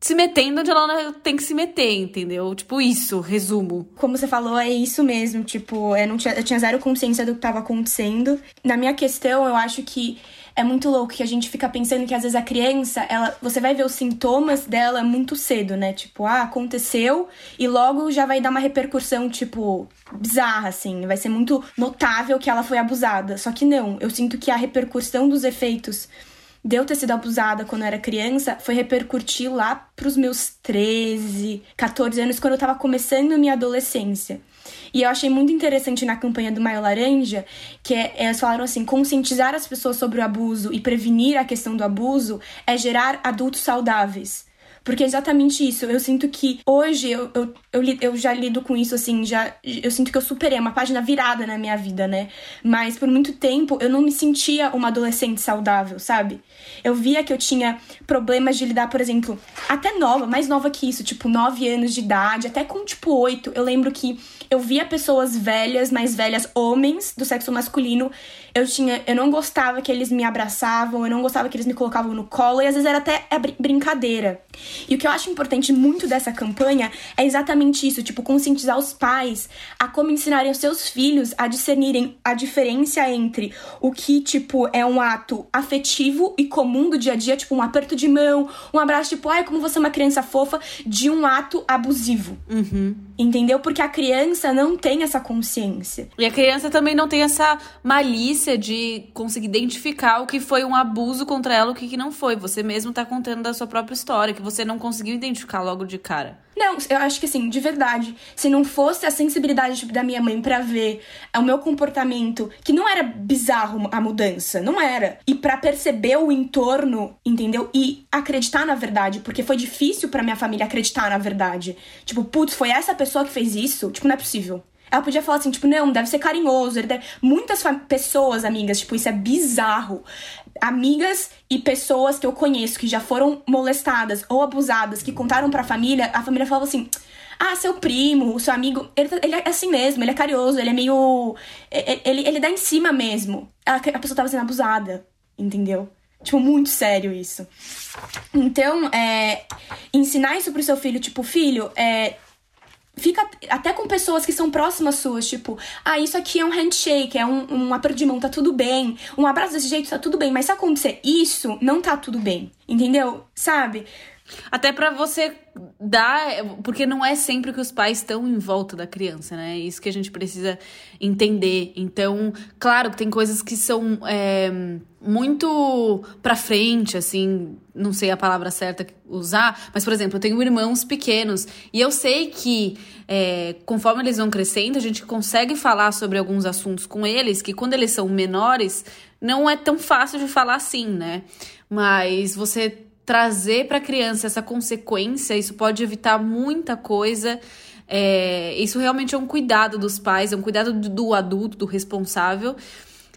se 0.00 0.14
metendo 0.14 0.60
onde 0.62 0.70
ela 0.70 1.12
tem 1.12 1.36
que 1.36 1.42
se 1.42 1.54
meter, 1.54 1.92
entendeu? 1.92 2.54
Tipo 2.54 2.80
isso, 2.80 3.20
resumo. 3.20 3.88
Como 3.96 4.16
você 4.16 4.26
falou, 4.26 4.58
é 4.58 4.68
isso 4.68 5.04
mesmo, 5.04 5.44
tipo, 5.44 5.94
eu, 5.94 6.08
não 6.08 6.16
tinha, 6.16 6.34
eu 6.34 6.42
tinha 6.42 6.58
zero 6.58 6.78
consciência 6.78 7.24
do 7.24 7.34
que 7.34 7.40
tava 7.40 7.58
acontecendo. 7.58 8.40
Na 8.64 8.76
minha 8.76 8.94
questão, 8.94 9.46
eu 9.46 9.54
acho 9.54 9.82
que 9.82 10.18
é 10.60 10.64
muito 10.64 10.90
louco 10.90 11.14
que 11.14 11.22
a 11.22 11.26
gente 11.26 11.48
fica 11.48 11.68
pensando 11.68 12.06
que 12.06 12.14
às 12.14 12.22
vezes 12.22 12.36
a 12.36 12.42
criança, 12.42 13.00
ela, 13.08 13.34
você 13.40 13.60
vai 13.60 13.74
ver 13.74 13.84
os 13.84 13.92
sintomas 13.92 14.66
dela 14.66 15.02
muito 15.02 15.34
cedo, 15.34 15.74
né? 15.74 15.94
Tipo, 15.94 16.26
ah, 16.26 16.42
aconteceu 16.42 17.28
e 17.58 17.66
logo 17.66 18.10
já 18.10 18.26
vai 18.26 18.40
dar 18.40 18.50
uma 18.50 18.60
repercussão 18.60 19.28
tipo 19.28 19.88
bizarra 20.12 20.68
assim, 20.68 21.06
vai 21.06 21.16
ser 21.16 21.30
muito 21.30 21.64
notável 21.78 22.38
que 22.38 22.50
ela 22.50 22.62
foi 22.62 22.76
abusada. 22.76 23.38
Só 23.38 23.50
que 23.52 23.64
não, 23.64 23.96
eu 24.00 24.10
sinto 24.10 24.36
que 24.36 24.50
a 24.50 24.56
repercussão 24.56 25.28
dos 25.28 25.44
efeitos 25.44 26.08
de 26.62 26.76
eu 26.76 26.84
ter 26.84 26.94
sido 26.94 27.12
abusada 27.12 27.64
quando 27.64 27.82
eu 27.82 27.88
era 27.88 27.98
criança 27.98 28.58
foi 28.60 28.74
repercutir 28.74 29.50
lá 29.50 29.88
pros 29.96 30.14
meus 30.14 30.50
13, 30.62 31.62
14 31.74 32.20
anos, 32.20 32.38
quando 32.38 32.52
eu 32.52 32.58
tava 32.58 32.74
começando 32.74 33.38
minha 33.38 33.54
adolescência. 33.54 34.42
E 34.92 35.02
eu 35.02 35.10
achei 35.10 35.30
muito 35.30 35.52
interessante 35.52 36.04
na 36.04 36.16
campanha 36.16 36.52
do 36.52 36.60
Maio 36.60 36.80
Laranja, 36.80 37.44
que 37.82 37.94
é, 37.94 38.14
eles 38.16 38.40
falaram 38.40 38.64
assim: 38.64 38.84
conscientizar 38.84 39.54
as 39.54 39.66
pessoas 39.66 39.96
sobre 39.96 40.20
o 40.20 40.24
abuso 40.24 40.72
e 40.72 40.80
prevenir 40.80 41.38
a 41.38 41.44
questão 41.44 41.76
do 41.76 41.84
abuso 41.84 42.40
é 42.66 42.76
gerar 42.76 43.20
adultos 43.22 43.60
saudáveis. 43.60 44.49
Porque 44.82 45.02
é 45.02 45.06
exatamente 45.06 45.66
isso. 45.66 45.84
Eu 45.84 46.00
sinto 46.00 46.28
que 46.28 46.60
hoje 46.66 47.10
eu, 47.10 47.30
eu, 47.34 47.54
eu, 47.72 47.82
eu, 48.00 48.16
já 48.16 48.32
lido 48.32 48.62
com 48.62 48.76
isso, 48.76 48.94
assim, 48.94 49.24
já. 49.24 49.54
Eu 49.62 49.90
sinto 49.90 50.10
que 50.10 50.16
eu 50.16 50.22
superei 50.22 50.58
uma 50.58 50.72
página 50.72 51.00
virada 51.02 51.46
na 51.46 51.58
minha 51.58 51.76
vida, 51.76 52.08
né? 52.08 52.28
Mas 52.62 52.98
por 52.98 53.08
muito 53.08 53.32
tempo 53.32 53.78
eu 53.80 53.90
não 53.90 54.00
me 54.00 54.10
sentia 54.10 54.70
uma 54.70 54.88
adolescente 54.88 55.40
saudável, 55.40 55.98
sabe? 55.98 56.40
Eu 56.82 56.94
via 56.94 57.22
que 57.22 57.32
eu 57.32 57.38
tinha 57.38 57.78
problemas 58.06 58.56
de 58.56 58.64
lidar, 58.64 58.88
por 58.88 59.00
exemplo, 59.00 59.38
até 59.68 59.98
nova, 59.98 60.26
mais 60.26 60.48
nova 60.48 60.70
que 60.70 60.88
isso, 60.88 61.04
tipo, 61.04 61.28
9 61.28 61.68
anos 61.68 61.94
de 61.94 62.00
idade, 62.00 62.46
até 62.46 62.64
com 62.64 62.84
tipo 62.84 63.12
8. 63.12 63.52
Eu 63.54 63.62
lembro 63.62 63.90
que 63.92 64.18
eu 64.50 64.58
via 64.58 64.84
pessoas 64.84 65.36
velhas, 65.36 65.92
mais 65.92 66.14
velhas, 66.14 66.50
homens 66.54 67.14
do 67.16 67.24
sexo 67.24 67.52
masculino. 67.52 68.10
Eu 68.54 68.66
tinha, 68.66 69.02
eu 69.06 69.14
não 69.14 69.30
gostava 69.30 69.80
que 69.80 69.90
eles 69.90 70.10
me 70.10 70.24
abraçavam, 70.24 71.04
eu 71.04 71.10
não 71.10 71.22
gostava 71.22 71.48
que 71.48 71.56
eles 71.56 71.66
me 71.66 71.74
colocavam 71.74 72.14
no 72.14 72.24
colo 72.24 72.62
e 72.62 72.66
às 72.66 72.74
vezes 72.74 72.88
era 72.88 72.98
até 72.98 73.26
brincadeira. 73.58 74.40
E 74.88 74.94
o 74.94 74.98
que 74.98 75.06
eu 75.06 75.10
acho 75.10 75.30
importante 75.30 75.72
muito 75.72 76.06
dessa 76.06 76.32
campanha 76.32 76.90
é 77.16 77.24
exatamente 77.24 77.86
isso, 77.86 78.02
tipo 78.02 78.22
conscientizar 78.22 78.78
os 78.78 78.92
pais 78.92 79.48
a 79.78 79.88
como 79.88 80.10
ensinarem 80.10 80.50
os 80.50 80.58
seus 80.58 80.88
filhos 80.88 81.34
a 81.38 81.46
discernirem 81.46 82.18
a 82.24 82.34
diferença 82.34 83.08
entre 83.08 83.54
o 83.80 83.90
que 83.92 84.20
tipo 84.20 84.68
é 84.72 84.84
um 84.84 85.00
ato 85.00 85.46
afetivo 85.52 86.34
e 86.36 86.46
comum 86.46 86.90
do 86.90 86.98
dia 86.98 87.12
a 87.12 87.16
dia, 87.16 87.36
tipo 87.36 87.54
um 87.54 87.62
aperto 87.62 87.94
de 87.96 88.08
mão, 88.08 88.48
um 88.72 88.78
abraço, 88.78 89.10
tipo, 89.10 89.28
ai, 89.28 89.44
como 89.44 89.60
você 89.60 89.78
é 89.78 89.80
uma 89.80 89.90
criança 89.90 90.22
fofa, 90.22 90.60
de 90.86 91.10
um 91.10 91.26
ato 91.26 91.64
abusivo. 91.66 92.36
Uhum. 92.48 92.94
Entendeu? 93.18 93.60
Porque 93.60 93.82
a 93.82 93.88
criança 93.88 94.52
não 94.52 94.76
tem 94.76 95.02
essa 95.02 95.20
consciência. 95.20 96.08
E 96.18 96.24
a 96.24 96.30
criança 96.30 96.70
também 96.70 96.94
não 96.94 97.08
tem 97.08 97.22
essa 97.22 97.58
malícia 97.82 98.39
de 98.56 99.04
conseguir 99.14 99.46
identificar 99.46 100.20
o 100.20 100.26
que 100.26 100.40
foi 100.40 100.64
um 100.64 100.74
abuso 100.74 101.26
contra 101.26 101.54
ela, 101.54 101.72
o 101.72 101.74
que, 101.74 101.88
que 101.88 101.96
não 101.96 102.10
foi. 102.10 102.36
Você 102.36 102.62
mesmo 102.62 102.92
tá 102.92 103.04
contando 103.04 103.42
da 103.42 103.54
sua 103.54 103.66
própria 103.66 103.94
história, 103.94 104.34
que 104.34 104.42
você 104.42 104.64
não 104.64 104.78
conseguiu 104.78 105.14
identificar 105.14 105.62
logo 105.62 105.84
de 105.84 105.98
cara. 105.98 106.38
Não, 106.56 106.76
eu 106.90 106.98
acho 106.98 107.18
que 107.18 107.24
assim, 107.24 107.48
de 107.48 107.58
verdade, 107.58 108.14
se 108.36 108.50
não 108.50 108.64
fosse 108.64 109.06
a 109.06 109.10
sensibilidade 109.10 109.78
tipo, 109.80 109.94
da 109.94 110.02
minha 110.02 110.20
mãe 110.20 110.42
para 110.42 110.60
ver 110.60 111.02
o 111.34 111.40
meu 111.40 111.58
comportamento, 111.58 112.50
que 112.62 112.72
não 112.72 112.86
era 112.86 113.02
bizarro 113.02 113.88
a 113.90 113.98
mudança, 113.98 114.60
não 114.60 114.78
era. 114.78 115.18
E 115.26 115.34
para 115.34 115.56
perceber 115.56 116.18
o 116.18 116.30
entorno, 116.30 117.16
entendeu? 117.24 117.70
E 117.74 118.04
acreditar 118.12 118.66
na 118.66 118.74
verdade, 118.74 119.20
porque 119.20 119.42
foi 119.42 119.56
difícil 119.56 120.10
para 120.10 120.22
minha 120.22 120.36
família 120.36 120.66
acreditar 120.66 121.08
na 121.08 121.16
verdade. 121.16 121.78
Tipo, 122.04 122.24
putz, 122.24 122.54
foi 122.54 122.68
essa 122.68 122.94
pessoa 122.94 123.24
que 123.24 123.30
fez 123.30 123.54
isso? 123.54 123.90
Tipo, 123.90 124.06
não 124.06 124.14
é 124.14 124.18
possível. 124.18 124.62
Ela 124.90 125.02
podia 125.02 125.22
falar 125.22 125.38
assim, 125.38 125.50
tipo, 125.50 125.66
não, 125.66 125.92
deve 125.92 126.08
ser 126.08 126.18
carinhoso. 126.18 126.82
Deve... 126.82 127.04
Muitas 127.22 127.62
pessoas, 127.86 128.44
amigas, 128.44 128.80
tipo, 128.80 128.94
isso 128.94 129.08
é 129.08 129.12
bizarro. 129.12 130.02
Amigas 130.60 131.30
e 131.48 131.58
pessoas 131.58 132.18
que 132.18 132.26
eu 132.26 132.32
conheço 132.32 132.78
que 132.78 132.86
já 132.86 133.00
foram 133.00 133.42
molestadas 133.48 134.24
ou 134.28 134.42
abusadas, 134.42 135.02
que 135.02 135.12
contaram 135.12 135.50
pra 135.50 135.62
família, 135.62 136.10
a 136.12 136.22
família 136.22 136.46
falava 136.46 136.64
assim. 136.64 136.88
Ah, 137.38 137.56
seu 137.56 137.74
primo, 137.74 138.38
seu 138.38 138.52
amigo, 138.52 138.90
ele, 138.94 139.08
ele 139.22 139.34
é 139.34 139.48
assim 139.48 139.70
mesmo, 139.70 140.04
ele 140.04 140.10
é 140.10 140.14
carinhoso, 140.14 140.58
ele 140.58 140.68
é 140.68 140.72
meio. 140.74 141.34
Ele, 141.70 142.28
ele 142.28 142.38
dá 142.38 142.50
em 142.50 142.58
cima 142.58 142.92
mesmo. 142.92 143.50
A, 143.64 143.76
a 143.76 143.98
pessoa 143.98 144.14
tava 144.14 144.28
sendo 144.28 144.42
abusada, 144.42 145.06
entendeu? 145.38 145.88
Tipo, 146.22 146.38
muito 146.38 146.68
sério 146.68 147.12
isso. 147.12 147.46
Então, 148.34 148.88
é, 148.88 149.44
ensinar 149.92 150.36
isso 150.36 150.52
pro 150.52 150.62
seu 150.62 150.76
filho, 150.76 151.00
tipo, 151.00 151.22
filho, 151.22 151.70
é, 151.74 152.16
fica 153.00 153.28
até 153.48 153.72
com 153.72 153.86
pessoas 153.88 154.24
que 154.24 154.32
são 154.32 154.50
próximas 154.50 154.96
suas, 154.96 155.28
tipo, 155.28 155.58
ah, 155.84 155.98
isso 155.98 156.16
aqui 156.16 156.38
é 156.38 156.44
um 156.44 156.50
handshake, 156.50 157.18
é 157.18 157.26
um, 157.26 157.46
um 157.52 157.74
aperto 157.74 157.96
de 157.96 158.06
mão, 158.06 158.20
tá 158.20 158.28
tudo 158.28 158.52
bem. 158.52 158.96
Um 159.16 159.26
abraço 159.26 159.54
desse 159.54 159.68
jeito 159.68 159.90
tá 159.90 159.98
tudo 159.98 160.16
bem, 160.16 160.30
mas 160.30 160.46
se 160.46 160.52
acontecer 160.52 161.00
isso, 161.02 161.58
não 161.60 161.80
tá 161.80 161.96
tudo 161.96 162.18
bem. 162.18 162.52
Entendeu? 162.68 163.24
Sabe? 163.34 163.86
Até 164.50 164.72
para 164.72 164.90
você 164.90 165.32
dar, 165.80 166.44
porque 166.62 166.86
não 166.86 167.04
é 167.04 167.14
sempre 167.14 167.52
que 167.52 167.60
os 167.60 167.72
pais 167.72 167.98
estão 167.98 168.26
em 168.26 168.38
volta 168.38 168.76
da 168.76 168.86
criança, 168.86 169.36
né? 169.36 169.54
É 169.54 169.58
isso 169.58 169.80
que 169.80 169.88
a 169.88 169.92
gente 169.92 170.10
precisa 170.10 170.58
entender. 171.00 171.72
Então, 171.76 172.32
claro 172.58 172.90
que 172.90 172.96
tem 172.96 173.10
coisas 173.10 173.42
que 173.42 173.56
são 173.56 173.98
é, 174.06 174.50
muito 175.00 176.04
pra 176.22 176.36
frente, 176.36 176.96
assim, 176.96 177.56
não 177.74 177.92
sei 177.92 178.10
a 178.10 178.16
palavra 178.16 178.50
certa 178.50 178.86
usar, 179.08 179.70
mas, 179.74 179.84
por 179.84 179.92
exemplo, 179.92 180.16
eu 180.16 180.20
tenho 180.20 180.40
irmãos 180.42 180.84
pequenos 180.84 181.46
e 181.72 181.80
eu 181.80 181.90
sei 181.90 182.28
que 182.28 182.78
é, 183.08 183.56
conforme 183.64 184.02
eles 184.02 184.18
vão 184.18 184.30
crescendo, 184.30 184.78
a 184.78 184.80
gente 184.80 185.04
consegue 185.04 185.56
falar 185.56 185.92
sobre 185.92 186.18
alguns 186.18 186.44
assuntos 186.44 186.86
com 186.86 187.06
eles 187.06 187.42
que 187.42 187.52
quando 187.52 187.74
eles 187.74 187.90
são 187.90 188.08
menores 188.08 188.84
não 189.20 189.48
é 189.48 189.56
tão 189.56 189.78
fácil 189.78 190.18
de 190.18 190.28
falar 190.28 190.54
assim, 190.54 190.86
né? 190.86 191.22
Mas 191.68 192.34
você 192.34 192.86
trazer 193.10 193.66
para 193.66 193.78
a 193.78 193.80
criança 193.80 194.28
essa 194.28 194.40
consequência, 194.40 195.36
isso 195.36 195.54
pode 195.54 195.82
evitar 195.82 196.16
muita 196.16 196.76
coisa. 196.76 197.40
É, 197.88 198.54
isso 198.56 198.78
realmente 198.78 199.16
é 199.16 199.18
um 199.18 199.26
cuidado 199.26 199.76
dos 199.76 199.98
pais, 199.98 200.32
é 200.32 200.36
um 200.36 200.40
cuidado 200.40 200.72
do, 200.72 201.12
adulto, 201.12 201.58
do 201.58 201.66
responsável. 201.66 202.54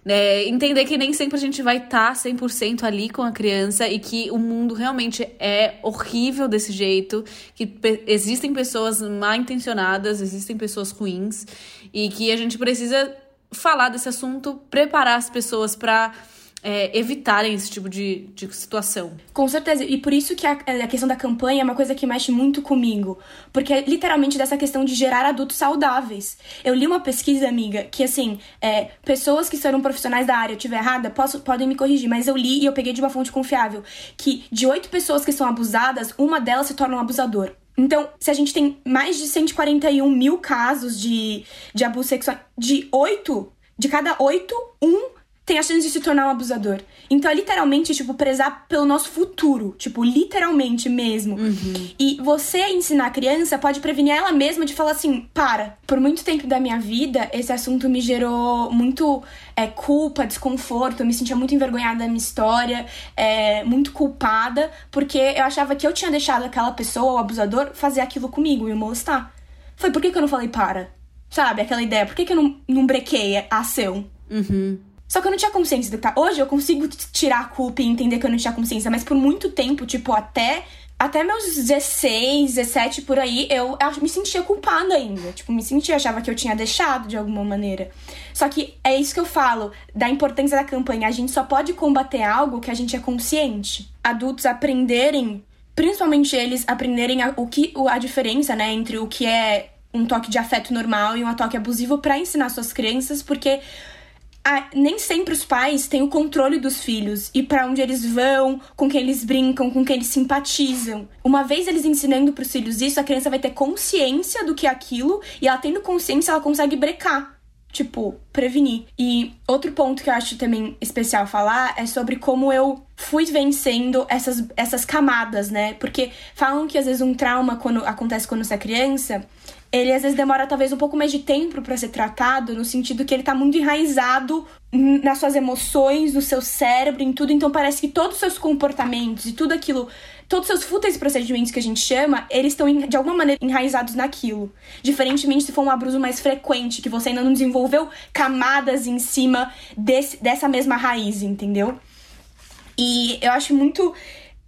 É, 0.03 0.45
entender 0.45 0.85
que 0.85 0.97
nem 0.97 1.13
sempre 1.13 1.37
a 1.37 1.39
gente 1.39 1.61
vai 1.61 1.77
estar 1.77 2.07
tá 2.07 2.13
100% 2.13 2.81
ali 2.81 3.07
com 3.07 3.21
a 3.21 3.31
criança 3.31 3.87
e 3.87 3.99
que 3.99 4.31
o 4.31 4.39
mundo 4.39 4.73
realmente 4.73 5.21
é 5.39 5.75
horrível 5.83 6.47
desse 6.47 6.71
jeito, 6.71 7.23
que 7.53 7.67
pe 7.67 8.01
existem 8.07 8.51
pessoas 8.51 8.99
mal 8.99 9.35
intencionadas, 9.35 10.21
existem 10.21 10.57
pessoas 10.57 10.89
ruins 10.89 11.45
e 11.93 12.09
que 12.09 12.31
a 12.31 12.35
gente 12.35 12.57
precisa 12.57 13.15
falar 13.51 13.89
desse 13.89 14.09
assunto, 14.09 14.59
preparar 14.71 15.19
as 15.19 15.29
pessoas 15.29 15.75
para 15.75 16.15
é, 16.63 16.97
evitarem 16.97 17.53
esse 17.53 17.69
tipo 17.69 17.89
de, 17.89 18.27
de 18.33 18.53
situação. 18.55 19.13
Com 19.33 19.47
certeza. 19.47 19.83
E 19.83 19.97
por 19.97 20.13
isso 20.13 20.35
que 20.35 20.47
a, 20.47 20.53
a, 20.53 20.87
questão 20.87 21.07
da 21.07 21.15
campanha 21.15 21.61
é 21.61 21.63
uma 21.63 21.75
coisa 21.75 21.93
que 21.93 22.07
mexe 22.07 22.31
muito 22.31 22.61
comigo. 22.61 23.19
Porque 23.51 23.73
é 23.73 23.81
literalmente 23.81 24.37
dessa 24.37 24.55
questão 24.55 24.85
de 24.85 24.95
gerar 24.95 25.25
adultos 25.25 25.57
saudáveis. 25.57 26.37
Eu 26.63 26.73
li 26.73 26.87
uma 26.87 27.01
pesquisa, 27.01 27.49
amiga, 27.49 27.83
que 27.83 28.03
assim, 28.03 28.39
é, 28.61 28.91
pessoas 29.03 29.49
que 29.49 29.57
serão 29.57 29.81
profissionais 29.81 30.25
da 30.25 30.37
área, 30.37 30.53
eu 30.53 30.57
estiver 30.57 30.77
errada, 30.77 31.09
posso, 31.09 31.41
podem 31.41 31.67
me 31.67 31.75
corrigir, 31.75 32.07
mas 32.07 32.27
eu 32.27 32.37
li 32.37 32.61
e 32.61 32.65
eu 32.65 32.73
peguei 32.73 32.93
de 32.93 33.01
uma 33.01 33.09
fonte 33.09 33.31
confiável 33.31 33.83
que 34.17 34.45
de 34.51 34.65
oito 34.65 34.89
pessoas 34.89 35.25
que 35.25 35.31
são 35.31 35.47
abusadas, 35.47 36.13
uma 36.17 36.39
delas 36.39 36.67
se 36.67 36.73
torna 36.73 36.95
um 36.95 36.99
abusador. 36.99 37.51
Então, 37.77 38.09
se 38.19 38.29
a 38.29 38.33
gente 38.33 38.53
tem 38.53 38.77
mais 38.85 39.17
de 39.17 39.27
141 39.27 40.09
mil 40.09 40.37
casos 40.37 40.99
de, 40.99 41.43
de 41.73 41.83
abuso 41.83 42.07
sexual, 42.07 42.37
de 42.57 42.87
oito, 42.91 43.51
de 43.77 43.89
cada 43.89 44.15
oito, 44.19 44.55
um 44.81 45.09
tem 45.45 45.59
a 45.59 45.63
chance 45.63 45.81
de 45.81 45.89
se 45.89 45.99
tornar 45.99 46.27
um 46.27 46.29
abusador. 46.29 46.79
Então 47.09 47.29
é 47.29 47.33
literalmente, 47.33 47.93
tipo, 47.93 48.13
prezar 48.13 48.65
pelo 48.67 48.85
nosso 48.85 49.09
futuro. 49.09 49.75
Tipo, 49.77 50.03
literalmente 50.03 50.87
mesmo. 50.87 51.35
Uhum. 51.35 51.89
E 51.99 52.17
você 52.21 52.69
ensinar 52.69 53.07
a 53.07 53.09
criança 53.09 53.57
pode 53.57 53.81
prevenir 53.81 54.13
ela 54.13 54.31
mesma 54.31 54.65
de 54.65 54.73
falar 54.73 54.91
assim: 54.91 55.27
para. 55.33 55.77
Por 55.85 55.99
muito 55.99 56.23
tempo 56.23 56.47
da 56.47 56.59
minha 56.59 56.79
vida, 56.79 57.29
esse 57.33 57.51
assunto 57.51 57.89
me 57.89 57.99
gerou 57.99 58.71
muito 58.71 59.21
é, 59.55 59.67
culpa, 59.67 60.25
desconforto. 60.25 61.01
Eu 61.01 61.05
me 61.05 61.13
sentia 61.13 61.35
muito 61.35 61.53
envergonhada 61.53 61.99
da 61.99 62.05
minha 62.05 62.17
história, 62.17 62.85
é, 63.15 63.63
muito 63.65 63.91
culpada, 63.91 64.71
porque 64.89 65.17
eu 65.17 65.43
achava 65.43 65.75
que 65.75 65.85
eu 65.85 65.91
tinha 65.91 66.09
deixado 66.09 66.45
aquela 66.45 66.71
pessoa, 66.71 67.13
o 67.13 67.17
abusador, 67.17 67.71
fazer 67.73 67.99
aquilo 67.99 68.29
comigo 68.29 68.67
e 68.67 68.71
me 68.71 68.77
molestar. 68.79 69.33
Foi 69.75 69.91
por 69.91 70.01
que, 70.01 70.09
que 70.09 70.17
eu 70.17 70.21
não 70.21 70.29
falei 70.29 70.47
para? 70.47 70.89
Sabe, 71.29 71.61
aquela 71.61 71.81
ideia, 71.81 72.05
por 72.05 72.15
que, 72.15 72.25
que 72.25 72.31
eu 72.31 72.37
não, 72.37 72.57
não 72.67 72.85
brequei 72.85 73.37
a 73.37 73.59
ação? 73.59 74.05
Uhum. 74.29 74.77
Só 75.13 75.21
que 75.21 75.27
eu 75.27 75.31
não 75.31 75.37
tinha 75.37 75.51
consciência 75.51 75.91
do 75.91 75.97
que 75.97 76.01
tá. 76.01 76.19
Hoje 76.19 76.39
eu 76.39 76.47
consigo 76.47 76.87
tirar 76.87 77.41
a 77.41 77.45
culpa 77.45 77.83
e 77.83 77.85
entender 77.85 78.17
que 78.17 78.25
eu 78.25 78.31
não 78.31 78.37
tinha 78.37 78.51
consciência, 78.51 78.89
mas 78.89 79.03
por 79.03 79.15
muito 79.15 79.51
tempo, 79.51 79.85
tipo, 79.85 80.11
até 80.11 80.63
até 80.97 81.23
meus 81.23 81.43
16, 81.53 82.55
17 82.55 83.03
por 83.03 83.19
aí, 83.19 83.47
eu, 83.51 83.77
me 84.01 84.09
sentia 84.09 84.41
culpada 84.41 84.95
ainda. 84.95 85.31
Tipo, 85.31 85.51
me 85.51 85.61
sentia, 85.61 85.97
achava 85.97 86.19
que 86.19 86.31
eu 86.31 86.33
tinha 86.33 86.55
deixado 86.55 87.07
de 87.07 87.15
alguma 87.15 87.43
maneira. 87.43 87.91
Só 88.33 88.49
que 88.49 88.73
é 88.83 88.99
isso 88.99 89.13
que 89.13 89.19
eu 89.19 89.25
falo, 89.25 89.71
da 89.93 90.09
importância 90.09 90.57
da 90.57 90.63
campanha. 90.63 91.07
A 91.07 91.11
gente 91.11 91.31
só 91.31 91.43
pode 91.43 91.73
combater 91.73 92.23
algo 92.23 92.59
que 92.59 92.71
a 92.71 92.73
gente 92.73 92.95
é 92.95 92.99
consciente. 92.99 93.93
Adultos 94.03 94.47
aprenderem, 94.47 95.43
principalmente 95.75 96.35
eles 96.35 96.63
aprenderem 96.65 97.21
a, 97.21 97.35
o 97.37 97.45
que 97.45 97.71
a 97.87 97.99
diferença, 97.99 98.55
né, 98.55 98.73
entre 98.73 98.97
o 98.97 99.05
que 99.05 99.27
é 99.27 99.73
um 99.93 100.07
toque 100.07 100.31
de 100.31 100.39
afeto 100.39 100.73
normal 100.73 101.15
e 101.15 101.23
um 101.23 101.35
toque 101.35 101.55
abusivo 101.55 101.99
para 101.99 102.17
ensinar 102.17 102.49
suas 102.49 102.73
crianças, 102.73 103.21
porque 103.21 103.59
nem 104.73 104.99
sempre 104.99 105.33
os 105.33 105.45
pais 105.45 105.87
têm 105.87 106.01
o 106.01 106.07
controle 106.07 106.59
dos 106.59 106.83
filhos 106.83 107.29
e 107.33 107.41
para 107.41 107.65
onde 107.65 107.81
eles 107.81 108.05
vão, 108.05 108.59
com 108.75 108.89
quem 108.89 109.01
eles 109.01 109.23
brincam, 109.23 109.69
com 109.69 109.85
quem 109.85 109.97
eles 109.97 110.07
simpatizam. 110.07 111.07
Uma 111.23 111.43
vez 111.43 111.67
eles 111.67 111.85
ensinando 111.85 112.33
para 112.33 112.41
os 112.41 112.51
filhos 112.51 112.81
isso, 112.81 112.99
a 112.99 113.03
criança 113.03 113.29
vai 113.29 113.39
ter 113.39 113.51
consciência 113.51 114.45
do 114.45 114.55
que 114.55 114.67
é 114.67 114.69
aquilo 114.69 115.21
e 115.41 115.47
ela 115.47 115.57
tendo 115.57 115.81
consciência, 115.81 116.31
ela 116.31 116.41
consegue 116.41 116.75
brecar. 116.75 117.32
Tipo, 117.73 118.15
prevenir. 118.31 118.85
E 118.97 119.33
outro 119.47 119.71
ponto 119.71 120.03
que 120.03 120.09
eu 120.09 120.13
acho 120.13 120.37
também 120.37 120.77
especial 120.79 121.25
falar 121.27 121.73
é 121.75 121.87
sobre 121.87 122.17
como 122.17 122.53
eu 122.53 122.85
fui 122.95 123.25
vencendo 123.25 124.05
essas, 124.07 124.47
essas 124.55 124.85
camadas, 124.85 125.49
né? 125.49 125.73
Porque 125.73 126.11
falam 126.35 126.67
que 126.67 126.77
às 126.77 126.85
vezes 126.85 127.01
um 127.01 127.15
trauma 127.15 127.55
quando 127.57 127.83
acontece 127.83 128.27
quando 128.27 128.43
você 128.43 128.53
é 128.53 128.57
criança, 128.59 129.25
ele 129.73 129.91
às 129.91 130.03
vezes 130.03 130.15
demora 130.15 130.45
talvez 130.45 130.71
um 130.71 130.77
pouco 130.77 130.95
mais 130.95 131.11
de 131.11 131.17
tempo 131.17 131.59
para 131.63 131.75
ser 131.75 131.89
tratado, 131.89 132.53
no 132.53 132.63
sentido 132.63 133.03
que 133.03 133.11
ele 133.11 133.23
tá 133.23 133.33
muito 133.33 133.57
enraizado 133.57 134.45
nas 134.71 135.17
suas 135.17 135.35
emoções, 135.35 136.13
no 136.13 136.21
seu 136.21 136.43
cérebro, 136.43 137.01
em 137.01 137.11
tudo. 137.11 137.31
Então 137.31 137.49
parece 137.49 137.81
que 137.81 137.87
todos 137.87 138.13
os 138.13 138.19
seus 138.19 138.37
comportamentos 138.37 139.25
e 139.25 139.31
tudo 139.31 139.51
aquilo, 139.51 139.87
todos 140.33 140.49
os 140.49 140.59
seus 140.59 140.63
fúteis 140.63 140.97
procedimentos 140.97 141.51
que 141.51 141.59
a 141.59 141.61
gente 141.61 141.79
chama, 141.79 142.25
eles 142.27 142.53
estão 142.53 142.65
de 142.87 142.97
alguma 142.97 143.15
maneira 143.17 143.37
enraizados 143.39 143.93
naquilo. 143.93 144.51
Diferentemente 144.81 145.43
se 145.43 145.51
for 145.51 145.63
um 145.63 145.69
abuso 145.69 145.99
mais 145.99 146.19
frequente, 146.19 146.81
que 146.81 146.89
você 146.89 147.09
ainda 147.09 147.21
não 147.21 147.31
desenvolveu 147.31 147.87
camadas 148.11 148.87
em 148.87 148.97
cima 148.97 149.53
desse, 149.77 150.17
dessa 150.23 150.49
mesma 150.49 150.75
raiz, 150.75 151.21
entendeu? 151.21 151.79
E 152.75 153.19
eu 153.21 153.31
acho 153.31 153.53
muito. 153.53 153.93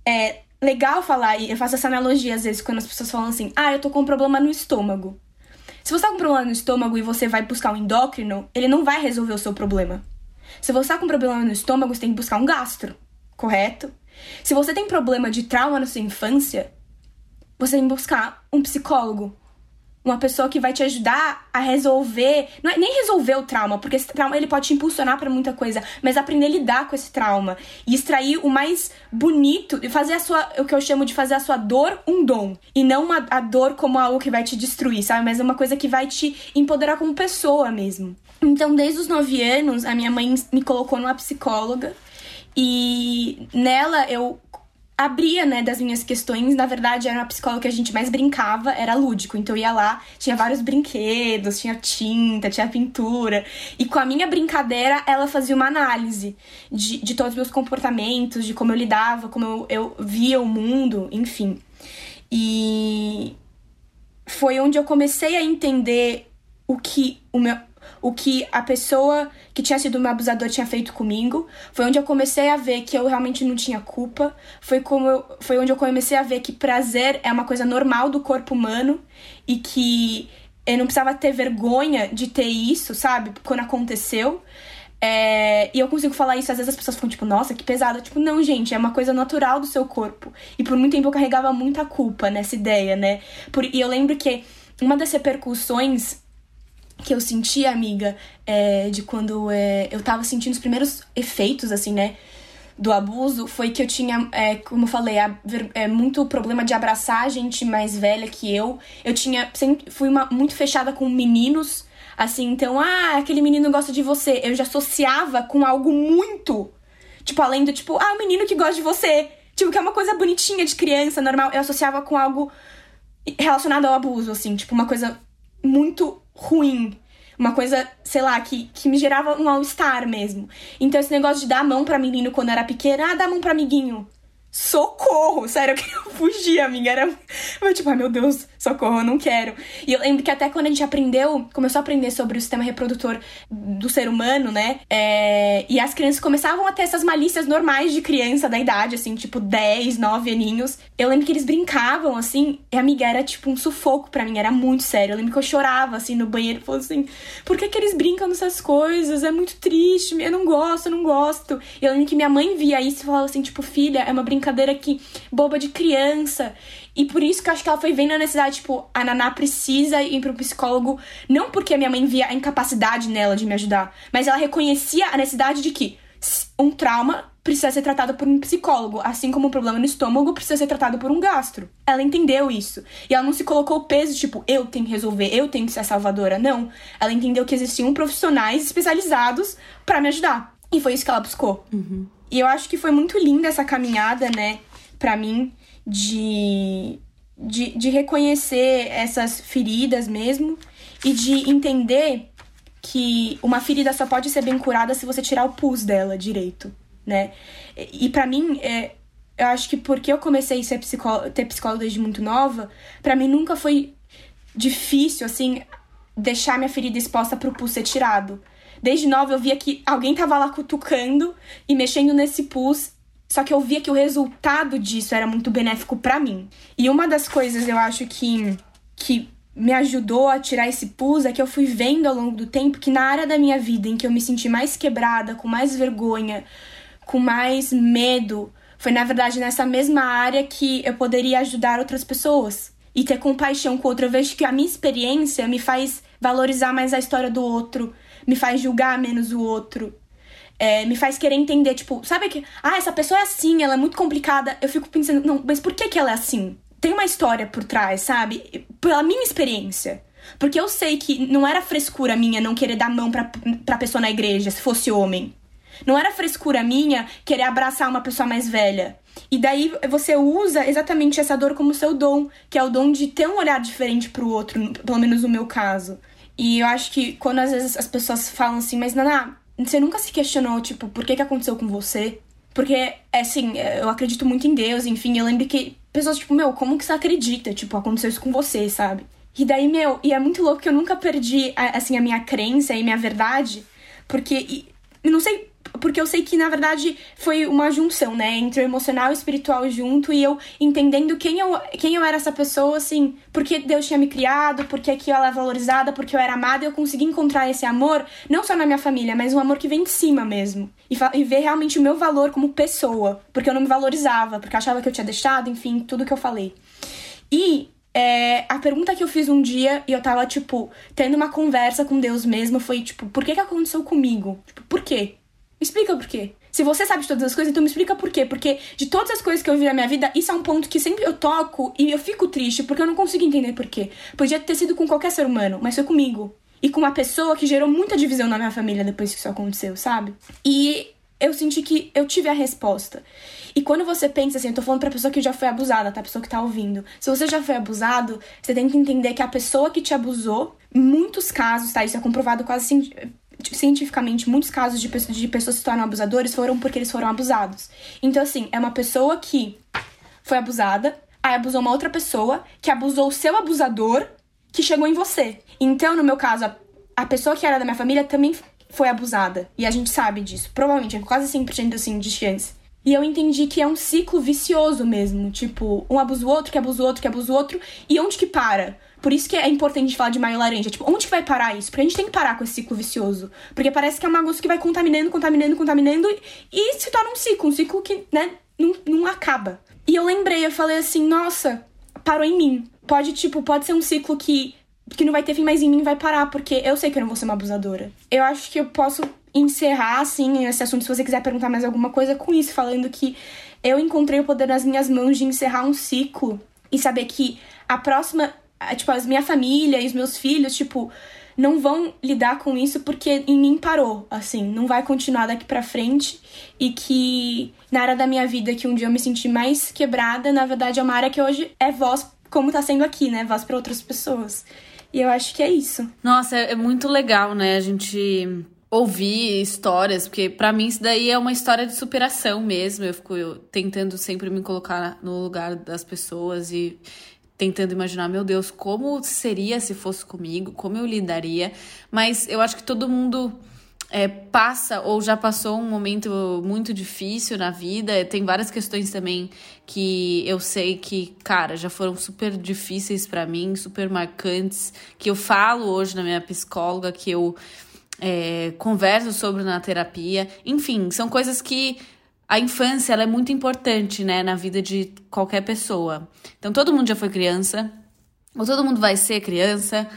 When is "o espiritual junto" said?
299.12-300.12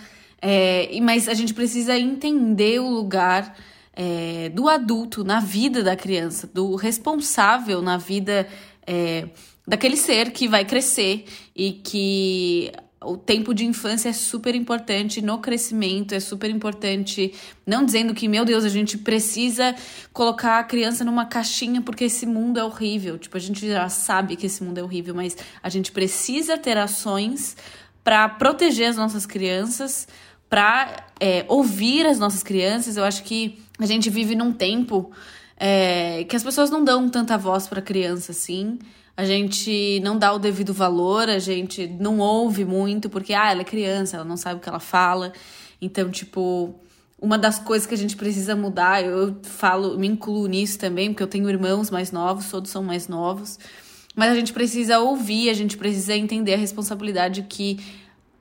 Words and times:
é, 0.41 0.89
mas 1.01 1.29
a 1.29 1.35
gente 1.35 1.55
precisa 1.55 1.99
entender 1.99 2.81
o 2.81 2.89
lugar 2.89 3.57
é, 3.93 4.49
do 4.51 4.69
adulto 4.69 5.25
na 5.25 5.41
vida 5.41 5.83
da 5.83 5.97
criança, 5.97 6.47
do 6.47 6.77
responsável 6.77 7.83
na 7.83 7.97
vida 7.97 8.47
é, 8.87 9.29
daquele 9.67 9.97
ser 9.97 10.31
que 10.31 10.47
vai 10.47 10.65
crescer 10.65 11.25
e 11.55 11.73
que 11.73 12.73
o 13.01 13.17
tempo 13.17 13.55
de 13.55 13.65
infância 13.65 14.09
é 14.09 14.13
super 14.13 14.55
importante 14.55 15.23
no 15.23 15.39
crescimento, 15.39 16.15
é 16.15 16.21
super 16.21 16.51
importante. 16.51 17.33
Não 17.65 17.85
dizendo 17.85 18.13
que, 18.13 18.27
meu 18.27 18.45
Deus, 18.45 18.65
a 18.65 18.69
gente 18.69 18.99
precisa 18.99 19.75
colocar 20.13 20.59
a 20.59 20.65
criança 20.65 21.05
numa 21.05 21.25
caixinha 21.25 21.81
porque 21.81 22.05
esse 22.05 22.27
mundo 22.27 22.59
é 22.59 22.65
horrível. 22.65 23.17
Tipo, 23.17 23.37
a 23.37 23.41
gente 23.41 23.67
já 23.67 23.89
sabe 23.89 24.35
que 24.35 24.47
esse 24.47 24.65
mundo 24.65 24.79
é 24.79 24.83
horrível, 24.83 25.15
mas 25.15 25.37
a 25.63 25.69
gente 25.69 25.93
precisa 25.93 26.59
ter 26.59 26.77
ações 26.77 27.57
para 28.03 28.29
proteger 28.29 28.89
as 28.89 28.97
nossas 28.97 29.27
crianças, 29.27 30.09
para 30.49 31.07
é, 31.21 31.45
ouvir 31.47 32.05
as 32.05 32.19
nossas 32.19 32.43
crianças. 32.43 32.97
Eu 32.97 33.05
acho 33.05 33.23
que 33.23 33.63
a 33.79 33.87
gente 33.87 34.11
vive 34.11 34.35
num 34.35 34.53
tempo 34.53 35.13
é, 35.57 36.25
que 36.25 36.35
as 36.35 36.43
pessoas 36.43 36.69
não 36.69 36.83
dão 36.83 37.09
tanta 37.09 37.39
voz 37.39 37.69
para 37.69 37.81
criança 37.81 38.33
assim. 38.33 38.79
A 39.19 39.25
gente 39.25 39.99
não 39.99 40.17
dá 40.17 40.33
o 40.33 40.39
devido 40.39 40.73
valor, 40.73 41.29
a 41.29 41.41
gente 41.41 41.89
não 41.89 42.21
ouve 42.21 42.65
muito, 42.65 43.11
porque, 43.11 43.35
ah, 43.35 43.51
ela 43.51 43.63
é 43.63 43.65
criança, 43.65 44.15
ela 44.15 44.25
não 44.25 44.37
sabe 44.37 44.61
o 44.61 44.63
que 44.63 44.69
ela 44.69 44.79
fala. 44.79 45.33
Então, 45.83 46.09
tipo, 46.09 46.73
uma 47.21 47.37
das 47.37 47.59
coisas 47.59 47.85
que 47.85 47.95
a 47.95 47.99
gente 47.99 48.17
precisa 48.17 48.55
mudar, 48.55 49.03
eu 49.05 49.37
falo, 49.43 49.99
me 49.99 50.07
incluo 50.07 50.47
nisso 50.47 50.79
também, 50.79 51.09
porque 51.09 51.25
eu 51.25 51.27
tenho 51.27 51.51
irmãos 51.51 51.91
mais 51.91 52.13
novos, 52.13 52.49
todos 52.49 52.71
são 52.71 52.81
mais 52.81 53.09
novos. 53.09 53.59
Mas 54.15 54.31
a 54.31 54.37
gente 54.37 54.53
precisa 54.53 55.01
ouvir, 55.01 55.51
a 55.51 55.55
gente 55.55 55.77
precisa 55.77 56.15
entender 56.15 56.55
a 56.55 56.57
responsabilidade 56.57 57.43
que 57.43 57.81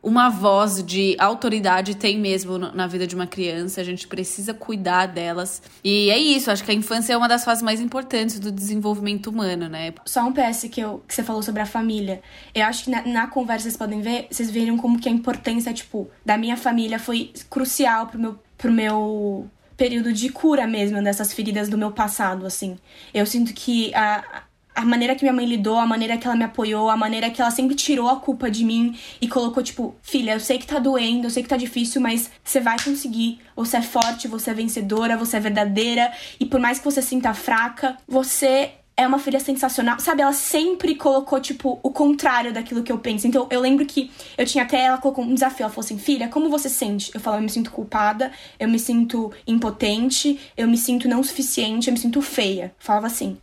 uma 0.01 0.29
voz 0.29 0.83
de 0.83 1.15
autoridade 1.19 1.95
tem 1.95 2.17
mesmo 2.17 2.57
na 2.57 2.87
vida 2.87 3.05
de 3.05 3.15
uma 3.15 3.27
criança, 3.27 3.81
a 3.81 3.83
gente 3.83 4.07
precisa 4.07 4.53
cuidar 4.53 5.07
delas. 5.07 5.61
E 5.83 6.09
é 6.09 6.17
isso, 6.17 6.51
acho 6.51 6.63
que 6.63 6.71
a 6.71 6.73
infância 6.73 7.13
é 7.13 7.17
uma 7.17 7.27
das 7.27 7.43
fases 7.43 7.63
mais 7.63 7.81
importantes 7.81 8.39
do 8.39 8.51
desenvolvimento 8.51 9.27
humano, 9.27 9.67
né? 9.67 9.93
Só 10.05 10.25
um 10.25 10.33
PS 10.33 10.67
que, 10.71 10.79
eu, 10.79 11.03
que 11.07 11.13
você 11.13 11.23
falou 11.23 11.41
sobre 11.41 11.61
a 11.61 11.65
família. 11.65 12.21
Eu 12.53 12.65
acho 12.65 12.85
que 12.85 12.89
na, 12.89 13.05
na 13.05 13.27
conversa 13.27 13.63
vocês 13.63 13.77
podem 13.77 14.01
ver, 14.01 14.27
vocês 14.29 14.49
viram 14.49 14.77
como 14.77 14.99
que 14.99 15.09
a 15.09 15.11
importância, 15.11 15.73
tipo, 15.73 16.09
da 16.25 16.37
minha 16.37 16.55
família 16.55 16.99
foi 16.99 17.31
crucial 17.49 18.07
pro 18.07 18.19
meu, 18.19 18.39
pro 18.57 18.71
meu 18.71 19.49
período 19.75 20.11
de 20.11 20.29
cura 20.29 20.65
mesmo 20.65 21.01
dessas 21.03 21.33
feridas 21.33 21.69
do 21.69 21.77
meu 21.77 21.91
passado, 21.91 22.45
assim. 22.45 22.77
Eu 23.13 23.25
sinto 23.25 23.53
que 23.53 23.93
a, 23.93 24.43
a 24.77 24.85
maneira 24.85 25.15
que 25.15 25.23
minha 25.23 25.33
mãe 25.33 25.43
lidou, 25.43 25.79
a 25.79 25.87
maneira 25.87 26.17
que 26.19 26.27
ela 26.27 26.35
me 26.35 26.43
apoiou, 26.43 26.87
a 26.87 26.95
maneira 26.95 27.31
que 27.31 27.41
ela 27.41 27.49
sempre 27.49 27.73
tirou 27.73 28.07
a 28.09 28.17
culpa 28.17 28.49
de 28.49 28.63
mim 28.63 28.95
e 29.19 29.27
colocou, 29.27 29.63
tipo, 29.63 29.95
filha, 30.03 30.33
eu 30.33 30.39
sei 30.39 30.59
que 30.59 30.67
tá 30.67 30.77
doendo, 30.77 31.25
eu 31.25 31.31
sei 31.31 31.41
que 31.41 31.49
tá 31.49 31.57
difícil, 31.57 31.99
mas 31.99 32.29
você 32.43 32.59
vai 32.59 32.77
conseguir. 32.77 33.39
Você 33.55 33.77
é 33.77 33.81
forte, 33.81 34.27
você 34.27 34.51
é 34.51 34.53
vencedora, 34.53 35.17
você 35.17 35.37
é 35.37 35.39
verdadeira. 35.39 36.13
E 36.39 36.45
por 36.45 36.59
mais 36.59 36.77
que 36.77 36.85
você 36.85 37.01
sinta 37.01 37.33
fraca, 37.33 37.97
você 38.07 38.73
é 38.95 39.07
uma 39.07 39.17
filha 39.17 39.39
sensacional. 39.39 39.99
Sabe, 39.99 40.21
ela 40.21 40.31
sempre 40.31 40.93
colocou, 40.93 41.41
tipo, 41.41 41.79
o 41.81 41.89
contrário 41.89 42.53
daquilo 42.53 42.83
que 42.83 42.91
eu 42.91 42.99
penso. 42.99 43.25
Então, 43.25 43.47
eu 43.49 43.59
lembro 43.59 43.83
que 43.83 44.11
eu 44.37 44.45
tinha 44.45 44.63
até, 44.63 44.81
ela 44.81 44.99
colocou 44.99 45.23
um 45.23 45.33
desafio. 45.33 45.63
Ela 45.63 45.71
falou 45.71 45.85
assim, 45.85 45.97
filha, 45.97 46.27
como 46.27 46.51
você 46.51 46.69
sente? 46.69 47.09
Eu 47.15 47.19
falava, 47.19 47.41
eu 47.41 47.45
me 47.45 47.49
sinto 47.49 47.71
culpada, 47.71 48.31
eu 48.59 48.69
me 48.69 48.77
sinto 48.77 49.31
impotente, 49.47 50.39
eu 50.55 50.67
me 50.67 50.77
sinto 50.77 51.07
não 51.07 51.23
suficiente, 51.23 51.87
eu 51.87 51.93
me 51.93 51.99
sinto 51.99 52.21
feia. 52.21 52.75
Falava 52.77 53.07
assim. 53.07 53.39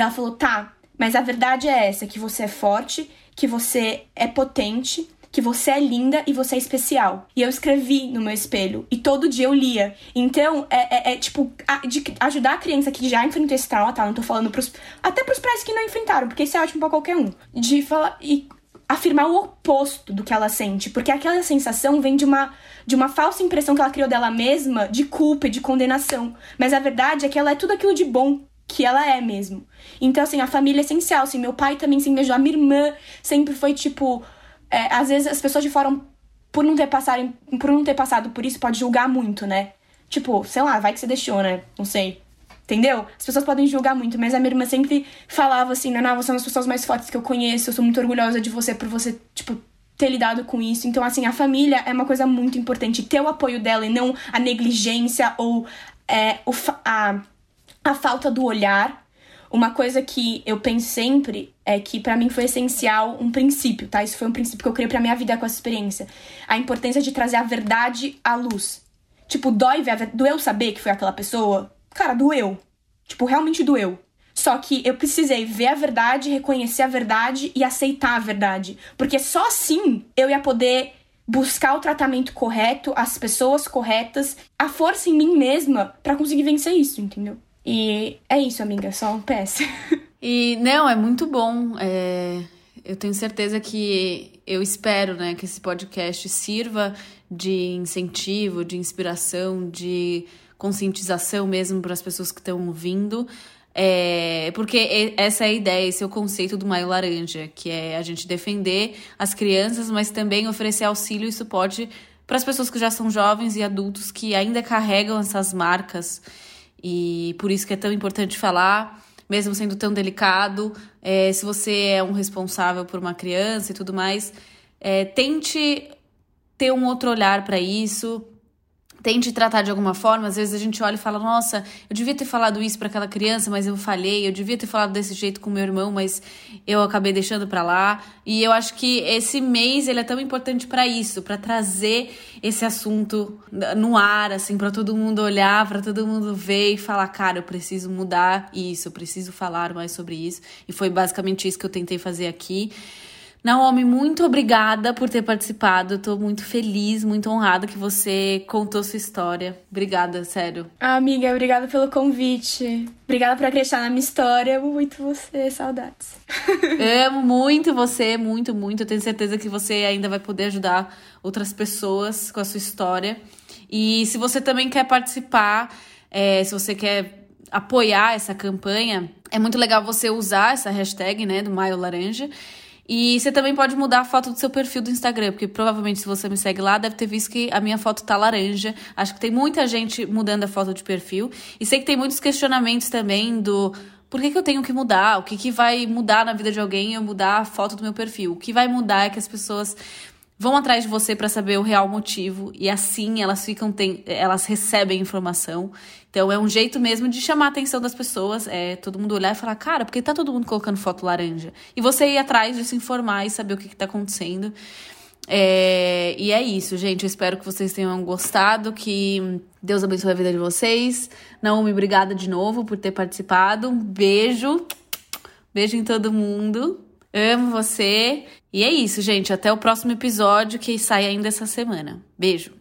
E 0.00 0.02
ela 0.02 0.10
falou: 0.10 0.32
tá, 0.32 0.72
mas 0.98 1.14
a 1.14 1.20
verdade 1.20 1.68
é 1.68 1.88
essa: 1.88 2.06
que 2.06 2.18
você 2.18 2.44
é 2.44 2.48
forte, 2.48 3.10
que 3.36 3.46
você 3.46 4.04
é 4.16 4.26
potente, 4.26 5.06
que 5.30 5.42
você 5.42 5.72
é 5.72 5.78
linda 5.78 6.24
e 6.26 6.32
você 6.32 6.54
é 6.54 6.58
especial. 6.58 7.28
E 7.36 7.42
eu 7.42 7.50
escrevi 7.50 8.06
no 8.06 8.22
meu 8.22 8.32
espelho 8.32 8.86
e 8.90 8.96
todo 8.96 9.28
dia 9.28 9.44
eu 9.44 9.52
lia. 9.52 9.94
Então, 10.14 10.66
é, 10.70 11.10
é, 11.10 11.12
é 11.12 11.16
tipo, 11.18 11.52
a, 11.68 11.86
de 11.86 12.02
ajudar 12.18 12.54
a 12.54 12.58
criança 12.58 12.90
que 12.90 13.10
já 13.10 13.26
enfrentou 13.26 13.54
esse 13.54 13.68
trauma, 13.68 13.92
tá? 13.92 14.06
Não 14.06 14.14
tô 14.14 14.22
falando 14.22 14.50
pros. 14.50 14.72
Até 15.02 15.22
pros 15.22 15.38
pais 15.38 15.62
que 15.62 15.74
não 15.74 15.84
enfrentaram, 15.84 16.28
porque 16.28 16.44
isso 16.44 16.56
é 16.56 16.62
ótimo 16.62 16.80
pra 16.80 16.88
qualquer 16.88 17.18
um. 17.18 17.30
De 17.52 17.82
falar. 17.82 18.16
E 18.22 18.48
afirmar 18.88 19.28
o 19.28 19.36
oposto 19.36 20.12
do 20.12 20.24
que 20.24 20.32
ela 20.32 20.48
sente, 20.48 20.90
porque 20.90 21.12
aquela 21.12 21.40
sensação 21.44 22.00
vem 22.00 22.16
de 22.16 22.24
uma 22.24 22.52
de 22.84 22.96
uma 22.96 23.08
falsa 23.08 23.40
impressão 23.40 23.72
que 23.72 23.80
ela 23.80 23.90
criou 23.90 24.08
dela 24.08 24.32
mesma 24.32 24.88
de 24.88 25.04
culpa 25.04 25.46
e 25.46 25.50
de 25.50 25.60
condenação. 25.60 26.34
Mas 26.58 26.72
a 26.72 26.80
verdade 26.80 27.24
é 27.24 27.28
que 27.28 27.38
ela 27.38 27.52
é 27.52 27.54
tudo 27.54 27.74
aquilo 27.74 27.94
de 27.94 28.04
bom 28.04 28.40
que 28.70 28.84
ela 28.84 29.04
é 29.06 29.20
mesmo. 29.20 29.66
Então, 30.00 30.22
assim, 30.22 30.40
a 30.40 30.46
família 30.46 30.80
é 30.80 30.84
essencial. 30.84 31.24
Assim, 31.24 31.38
meu 31.38 31.52
pai 31.52 31.76
também 31.76 31.98
se 32.00 32.10
beijou. 32.10 32.34
A 32.34 32.38
minha 32.38 32.56
irmã 32.56 32.92
sempre 33.22 33.54
foi, 33.54 33.74
tipo... 33.74 34.22
É, 34.70 34.94
às 34.94 35.08
vezes 35.08 35.26
as 35.26 35.40
pessoas 35.40 35.64
de 35.64 35.70
fora, 35.70 35.98
por 36.52 36.62
não, 36.62 36.76
ter 36.76 36.86
passado, 36.86 37.32
por 37.58 37.70
não 37.72 37.82
ter 37.82 37.94
passado 37.94 38.30
por 38.30 38.46
isso, 38.46 38.60
pode 38.60 38.78
julgar 38.78 39.08
muito, 39.08 39.46
né? 39.46 39.72
Tipo, 40.08 40.44
sei 40.44 40.62
lá, 40.62 40.78
vai 40.78 40.92
que 40.92 41.00
você 41.00 41.08
deixou, 41.08 41.42
né? 41.42 41.62
Não 41.76 41.84
sei. 41.84 42.22
Entendeu? 42.64 43.04
As 43.18 43.26
pessoas 43.26 43.44
podem 43.44 43.66
julgar 43.66 43.96
muito, 43.96 44.16
mas 44.16 44.32
a 44.32 44.38
minha 44.38 44.50
irmã 44.50 44.64
sempre 44.64 45.04
falava 45.26 45.72
assim, 45.72 45.90
Naná, 45.90 46.14
você 46.14 46.30
é 46.30 46.32
uma 46.32 46.38
das 46.38 46.44
pessoas 46.44 46.68
mais 46.68 46.84
fortes 46.84 47.10
que 47.10 47.16
eu 47.16 47.22
conheço, 47.22 47.70
eu 47.70 47.74
sou 47.74 47.84
muito 47.84 47.98
orgulhosa 47.98 48.40
de 48.40 48.48
você 48.48 48.72
por 48.72 48.86
você, 48.86 49.20
tipo, 49.34 49.60
ter 49.96 50.08
lidado 50.08 50.44
com 50.44 50.62
isso. 50.62 50.86
Então, 50.86 51.02
assim, 51.02 51.26
a 51.26 51.32
família 51.32 51.82
é 51.84 51.92
uma 51.92 52.04
coisa 52.04 52.26
muito 52.26 52.56
importante. 52.56 53.02
Ter 53.02 53.20
o 53.20 53.26
apoio 53.26 53.60
dela 53.60 53.84
e 53.84 53.90
não 53.90 54.14
a 54.32 54.38
negligência 54.38 55.34
ou 55.36 55.66
é, 56.06 56.38
o, 56.46 56.52
a 56.84 57.20
a 57.84 57.94
falta 57.94 58.30
do 58.30 58.44
olhar. 58.44 59.06
Uma 59.50 59.72
coisa 59.72 60.00
que 60.00 60.44
eu 60.46 60.60
penso 60.60 60.86
sempre 60.86 61.52
é 61.64 61.80
que 61.80 61.98
para 61.98 62.16
mim 62.16 62.28
foi 62.28 62.44
essencial 62.44 63.16
um 63.20 63.32
princípio, 63.32 63.88
tá? 63.88 64.04
Isso 64.04 64.16
foi 64.16 64.28
um 64.28 64.32
princípio 64.32 64.62
que 64.62 64.68
eu 64.68 64.72
criei 64.72 64.88
para 64.88 65.00
minha 65.00 65.16
vida 65.16 65.36
com 65.36 65.44
essa 65.44 65.56
experiência. 65.56 66.06
A 66.46 66.56
importância 66.56 67.02
de 67.02 67.10
trazer 67.10 67.36
a 67.36 67.42
verdade 67.42 68.20
à 68.22 68.36
luz. 68.36 68.82
Tipo, 69.26 69.50
dói 69.50 69.82
ver 69.82 70.06
doeu 70.14 70.38
saber 70.38 70.72
que 70.72 70.80
foi 70.80 70.92
aquela 70.92 71.12
pessoa? 71.12 71.74
Cara, 71.90 72.14
doeu. 72.14 72.58
Tipo, 73.08 73.24
realmente 73.24 73.64
doeu. 73.64 73.98
Só 74.32 74.56
que 74.58 74.82
eu 74.86 74.96
precisei 74.96 75.44
ver 75.44 75.66
a 75.66 75.74
verdade, 75.74 76.30
reconhecer 76.30 76.82
a 76.82 76.88
verdade 76.88 77.50
e 77.54 77.64
aceitar 77.64 78.16
a 78.16 78.20
verdade. 78.20 78.78
Porque 78.96 79.18
só 79.18 79.48
assim 79.48 80.04
eu 80.16 80.30
ia 80.30 80.38
poder 80.38 80.92
buscar 81.26 81.74
o 81.74 81.80
tratamento 81.80 82.32
correto, 82.32 82.92
as 82.96 83.18
pessoas 83.18 83.68
corretas, 83.68 84.36
a 84.58 84.68
força 84.68 85.10
em 85.10 85.16
mim 85.16 85.36
mesma 85.36 85.94
para 86.02 86.16
conseguir 86.16 86.42
vencer 86.42 86.72
isso, 86.72 87.00
entendeu? 87.00 87.36
E 87.64 88.18
é 88.28 88.38
isso, 88.38 88.62
amiga, 88.62 88.90
só 88.92 89.14
um 89.14 89.20
PS. 89.20 89.60
E 90.22 90.56
não, 90.60 90.86
é 90.86 90.94
muito 90.94 91.26
bom. 91.26 91.78
É, 91.78 92.42
eu 92.84 92.94
tenho 92.94 93.14
certeza 93.14 93.58
que 93.58 94.40
eu 94.46 94.60
espero 94.60 95.14
né, 95.14 95.34
que 95.34 95.46
esse 95.46 95.58
podcast 95.60 96.28
sirva 96.28 96.94
de 97.30 97.68
incentivo, 97.68 98.62
de 98.62 98.76
inspiração, 98.76 99.70
de 99.70 100.26
conscientização 100.58 101.46
mesmo 101.46 101.80
para 101.80 101.94
as 101.94 102.02
pessoas 102.02 102.30
que 102.30 102.40
estão 102.40 102.66
ouvindo. 102.66 103.26
É, 103.74 104.50
porque 104.54 105.14
essa 105.16 105.44
é 105.44 105.48
a 105.48 105.52
ideia, 105.52 105.88
esse 105.88 106.02
é 106.02 106.06
o 106.06 106.08
conceito 106.08 106.56
do 106.56 106.66
Maio 106.66 106.88
Laranja, 106.88 107.48
que 107.54 107.70
é 107.70 107.96
a 107.96 108.02
gente 108.02 108.26
defender 108.26 108.96
as 109.18 109.32
crianças, 109.32 109.90
mas 109.90 110.10
também 110.10 110.48
oferecer 110.48 110.84
auxílio 110.84 111.28
e 111.28 111.32
suporte 111.32 111.88
para 112.26 112.36
as 112.36 112.44
pessoas 112.44 112.68
que 112.68 112.78
já 112.78 112.90
são 112.90 113.10
jovens 113.10 113.56
e 113.56 113.62
adultos 113.62 114.12
que 114.12 114.34
ainda 114.34 114.62
carregam 114.62 115.18
essas 115.18 115.54
marcas 115.54 116.20
e 116.82 117.34
por 117.38 117.50
isso 117.50 117.66
que 117.66 117.72
é 117.72 117.76
tão 117.76 117.92
importante 117.92 118.38
falar, 118.38 119.04
mesmo 119.28 119.54
sendo 119.54 119.76
tão 119.76 119.92
delicado. 119.92 120.72
É, 121.02 121.32
se 121.32 121.44
você 121.44 121.88
é 121.88 122.02
um 122.02 122.12
responsável 122.12 122.84
por 122.84 122.98
uma 122.98 123.14
criança 123.14 123.72
e 123.72 123.74
tudo 123.74 123.92
mais, 123.92 124.32
é, 124.80 125.04
tente 125.04 125.90
ter 126.56 126.72
um 126.72 126.84
outro 126.86 127.10
olhar 127.10 127.44
para 127.44 127.58
isso. 127.58 128.26
Tente 129.02 129.32
tratar 129.32 129.62
de 129.62 129.70
alguma 129.70 129.94
forma. 129.94 130.28
Às 130.28 130.36
vezes 130.36 130.54
a 130.54 130.58
gente 130.58 130.82
olha 130.82 130.94
e 130.94 130.98
fala: 130.98 131.18
Nossa, 131.18 131.64
eu 131.88 131.94
devia 131.94 132.14
ter 132.14 132.24
falado 132.24 132.62
isso 132.62 132.78
para 132.78 132.88
aquela 132.88 133.08
criança, 133.08 133.50
mas 133.50 133.66
eu 133.66 133.76
falhei. 133.76 134.26
Eu 134.26 134.32
devia 134.32 134.56
ter 134.56 134.66
falado 134.66 134.92
desse 134.92 135.14
jeito 135.14 135.40
com 135.40 135.50
meu 135.50 135.62
irmão, 135.62 135.90
mas 135.90 136.22
eu 136.66 136.82
acabei 136.82 137.12
deixando 137.12 137.46
para 137.46 137.62
lá. 137.62 138.02
E 138.24 138.42
eu 138.42 138.52
acho 138.52 138.74
que 138.74 138.98
esse 139.00 139.40
mês 139.40 139.88
ele 139.88 140.00
é 140.00 140.04
tão 140.04 140.20
importante 140.20 140.66
para 140.66 140.86
isso, 140.86 141.22
para 141.22 141.36
trazer 141.36 142.16
esse 142.42 142.64
assunto 142.64 143.38
no 143.76 143.96
ar, 143.96 144.32
assim, 144.32 144.56
para 144.56 144.70
todo 144.70 144.96
mundo 144.96 145.20
olhar, 145.20 145.66
para 145.68 145.80
todo 145.80 146.06
mundo 146.06 146.34
ver 146.34 146.74
e 146.74 146.76
falar: 146.76 147.08
Cara, 147.08 147.38
eu 147.38 147.42
preciso 147.42 147.90
mudar 147.90 148.50
isso, 148.54 148.88
eu 148.88 148.92
preciso 148.92 149.32
falar 149.32 149.74
mais 149.74 149.92
sobre 149.92 150.14
isso. 150.14 150.40
E 150.68 150.72
foi 150.72 150.90
basicamente 150.90 151.48
isso 151.48 151.58
que 151.58 151.66
eu 151.66 151.70
tentei 151.70 151.98
fazer 151.98 152.26
aqui. 152.26 152.70
Naomi, 153.42 153.84
muito 153.84 154.22
obrigada 154.22 154.92
por 154.92 155.08
ter 155.08 155.22
participado. 155.22 155.94
Estou 155.94 156.18
muito 156.18 156.44
feliz, 156.44 157.02
muito 157.02 157.30
honrada 157.30 157.66
que 157.66 157.78
você 157.78 158.44
contou 158.46 158.84
sua 158.84 158.98
história. 158.98 159.58
Obrigada, 159.70 160.24
sério. 160.24 160.70
Ah, 160.78 160.96
amiga, 160.96 161.30
obrigada 161.30 161.66
pelo 161.66 161.88
convite. 161.88 162.86
Obrigada 163.04 163.36
por 163.36 163.46
acreditar 163.46 163.80
na 163.80 163.88
minha 163.88 164.00
história. 164.00 164.58
Amo 164.58 164.72
muito 164.72 165.02
você, 165.02 165.50
saudades. 165.50 166.18
Amo 167.06 167.22
muito 167.22 167.72
você, 167.74 168.18
muito, 168.18 168.54
muito. 168.54 168.82
Eu 168.82 168.86
tenho 168.86 169.00
certeza 169.00 169.38
que 169.38 169.48
você 169.48 169.72
ainda 169.88 170.06
vai 170.06 170.18
poder 170.18 170.44
ajudar 170.44 170.94
outras 171.22 171.50
pessoas 171.50 172.30
com 172.30 172.40
a 172.40 172.44
sua 172.44 172.58
história. 172.58 173.16
E 173.70 174.04
se 174.04 174.18
você 174.18 174.38
também 174.38 174.68
quer 174.68 174.84
participar, 174.84 175.74
é, 176.10 176.44
se 176.44 176.52
você 176.52 176.74
quer 176.74 177.26
apoiar 177.50 178.14
essa 178.14 178.34
campanha, 178.34 179.10
é 179.30 179.38
muito 179.38 179.56
legal 179.56 179.82
você 179.82 180.10
usar 180.10 180.52
essa 180.52 180.70
hashtag, 180.70 181.24
né, 181.24 181.42
do 181.42 181.50
Maio 181.50 181.76
Laranja. 181.76 182.28
E 182.92 183.20
você 183.20 183.30
também 183.30 183.54
pode 183.54 183.76
mudar 183.76 184.00
a 184.00 184.04
foto 184.04 184.32
do 184.32 184.36
seu 184.36 184.50
perfil 184.50 184.82
do 184.82 184.90
Instagram, 184.90 185.30
porque 185.30 185.46
provavelmente 185.46 186.00
se 186.00 186.06
você 186.06 186.28
me 186.28 186.36
segue 186.36 186.60
lá, 186.60 186.76
deve 186.76 186.96
ter 186.96 187.06
visto 187.06 187.30
que 187.30 187.48
a 187.52 187.60
minha 187.60 187.78
foto 187.78 188.02
tá 188.02 188.16
laranja. 188.16 188.74
Acho 188.96 189.14
que 189.14 189.20
tem 189.20 189.30
muita 189.30 189.64
gente 189.68 190.04
mudando 190.04 190.42
a 190.42 190.48
foto 190.48 190.74
de 190.74 190.82
perfil. 190.82 191.30
E 191.60 191.64
sei 191.64 191.78
que 191.78 191.86
tem 191.86 191.96
muitos 191.96 192.18
questionamentos 192.18 192.88
também 192.88 193.40
do 193.40 193.72
por 194.10 194.20
que, 194.20 194.32
que 194.32 194.36
eu 194.36 194.42
tenho 194.42 194.60
que 194.60 194.72
mudar? 194.72 195.20
O 195.20 195.22
que, 195.22 195.36
que 195.36 195.52
vai 195.52 195.86
mudar 195.86 196.24
na 196.24 196.32
vida 196.32 196.50
de 196.50 196.58
alguém 196.58 196.94
eu 196.94 197.00
mudar 197.00 197.36
a 197.36 197.44
foto 197.44 197.76
do 197.76 197.84
meu 197.84 197.92
perfil? 197.92 198.32
O 198.32 198.36
que 198.36 198.52
vai 198.52 198.66
mudar 198.66 199.04
é 199.04 199.08
que 199.10 199.20
as 199.20 199.28
pessoas 199.28 199.76
vão 200.40 200.56
atrás 200.56 200.84
de 200.84 200.88
você 200.88 201.14
para 201.14 201.28
saber 201.28 201.58
o 201.58 201.62
real 201.62 201.86
motivo 201.86 202.50
e 202.54 202.70
assim 202.70 203.22
elas 203.22 203.44
ficam 203.44 203.70
tem, 203.70 204.02
elas 204.06 204.46
recebem 204.46 204.98
informação. 204.98 205.70
Então 206.08 206.32
é 206.32 206.38
um 206.38 206.48
jeito 206.48 206.80
mesmo 206.80 207.10
de 207.10 207.20
chamar 207.20 207.44
a 207.44 207.48
atenção 207.48 207.78
das 207.78 207.94
pessoas, 207.94 208.48
é 208.48 208.74
todo 208.76 208.98
mundo 208.98 209.14
olhar 209.14 209.32
e 209.32 209.34
falar, 209.34 209.54
cara, 209.56 209.84
porque 209.84 210.00
tá 210.00 210.14
todo 210.14 210.32
mundo 210.32 210.46
colocando 210.46 210.78
foto 210.78 211.04
laranja? 211.04 211.52
E 211.76 211.82
você 211.82 212.06
ir 212.06 212.16
atrás 212.16 212.56
de 212.56 212.64
se 212.64 212.74
informar 212.74 213.26
e 213.26 213.30
saber 213.30 213.52
o 213.52 213.56
que, 213.58 213.68
que 213.68 213.76
tá 213.76 213.84
acontecendo. 213.84 214.50
É, 215.28 216.16
e 216.18 216.32
é 216.32 216.42
isso, 216.42 216.74
gente. 216.78 217.02
Eu 217.02 217.06
espero 217.06 217.36
que 217.36 217.44
vocês 217.44 217.74
tenham 217.74 218.02
gostado, 218.02 218.72
que 218.72 219.42
Deus 219.62 219.84
abençoe 219.84 220.10
a 220.10 220.14
vida 220.14 220.32
de 220.32 220.38
vocês. 220.38 221.10
Naomi, 221.42 221.70
obrigada 221.70 222.14
de 222.14 222.30
novo 222.30 222.64
por 222.64 222.78
ter 222.78 222.92
participado. 222.92 223.68
Um 223.68 223.78
beijo. 223.78 224.66
Beijo 225.52 225.76
em 225.76 225.84
todo 225.84 226.10
mundo. 226.10 226.80
Amo 227.12 227.50
você. 227.50 228.24
E 228.52 228.62
é 228.62 228.70
isso, 228.70 229.00
gente. 229.02 229.32
Até 229.32 229.52
o 229.52 229.56
próximo 229.56 229.92
episódio 229.92 230.58
que 230.58 230.78
sai 230.78 231.06
ainda 231.06 231.28
essa 231.28 231.46
semana. 231.46 232.02
Beijo. 232.18 232.59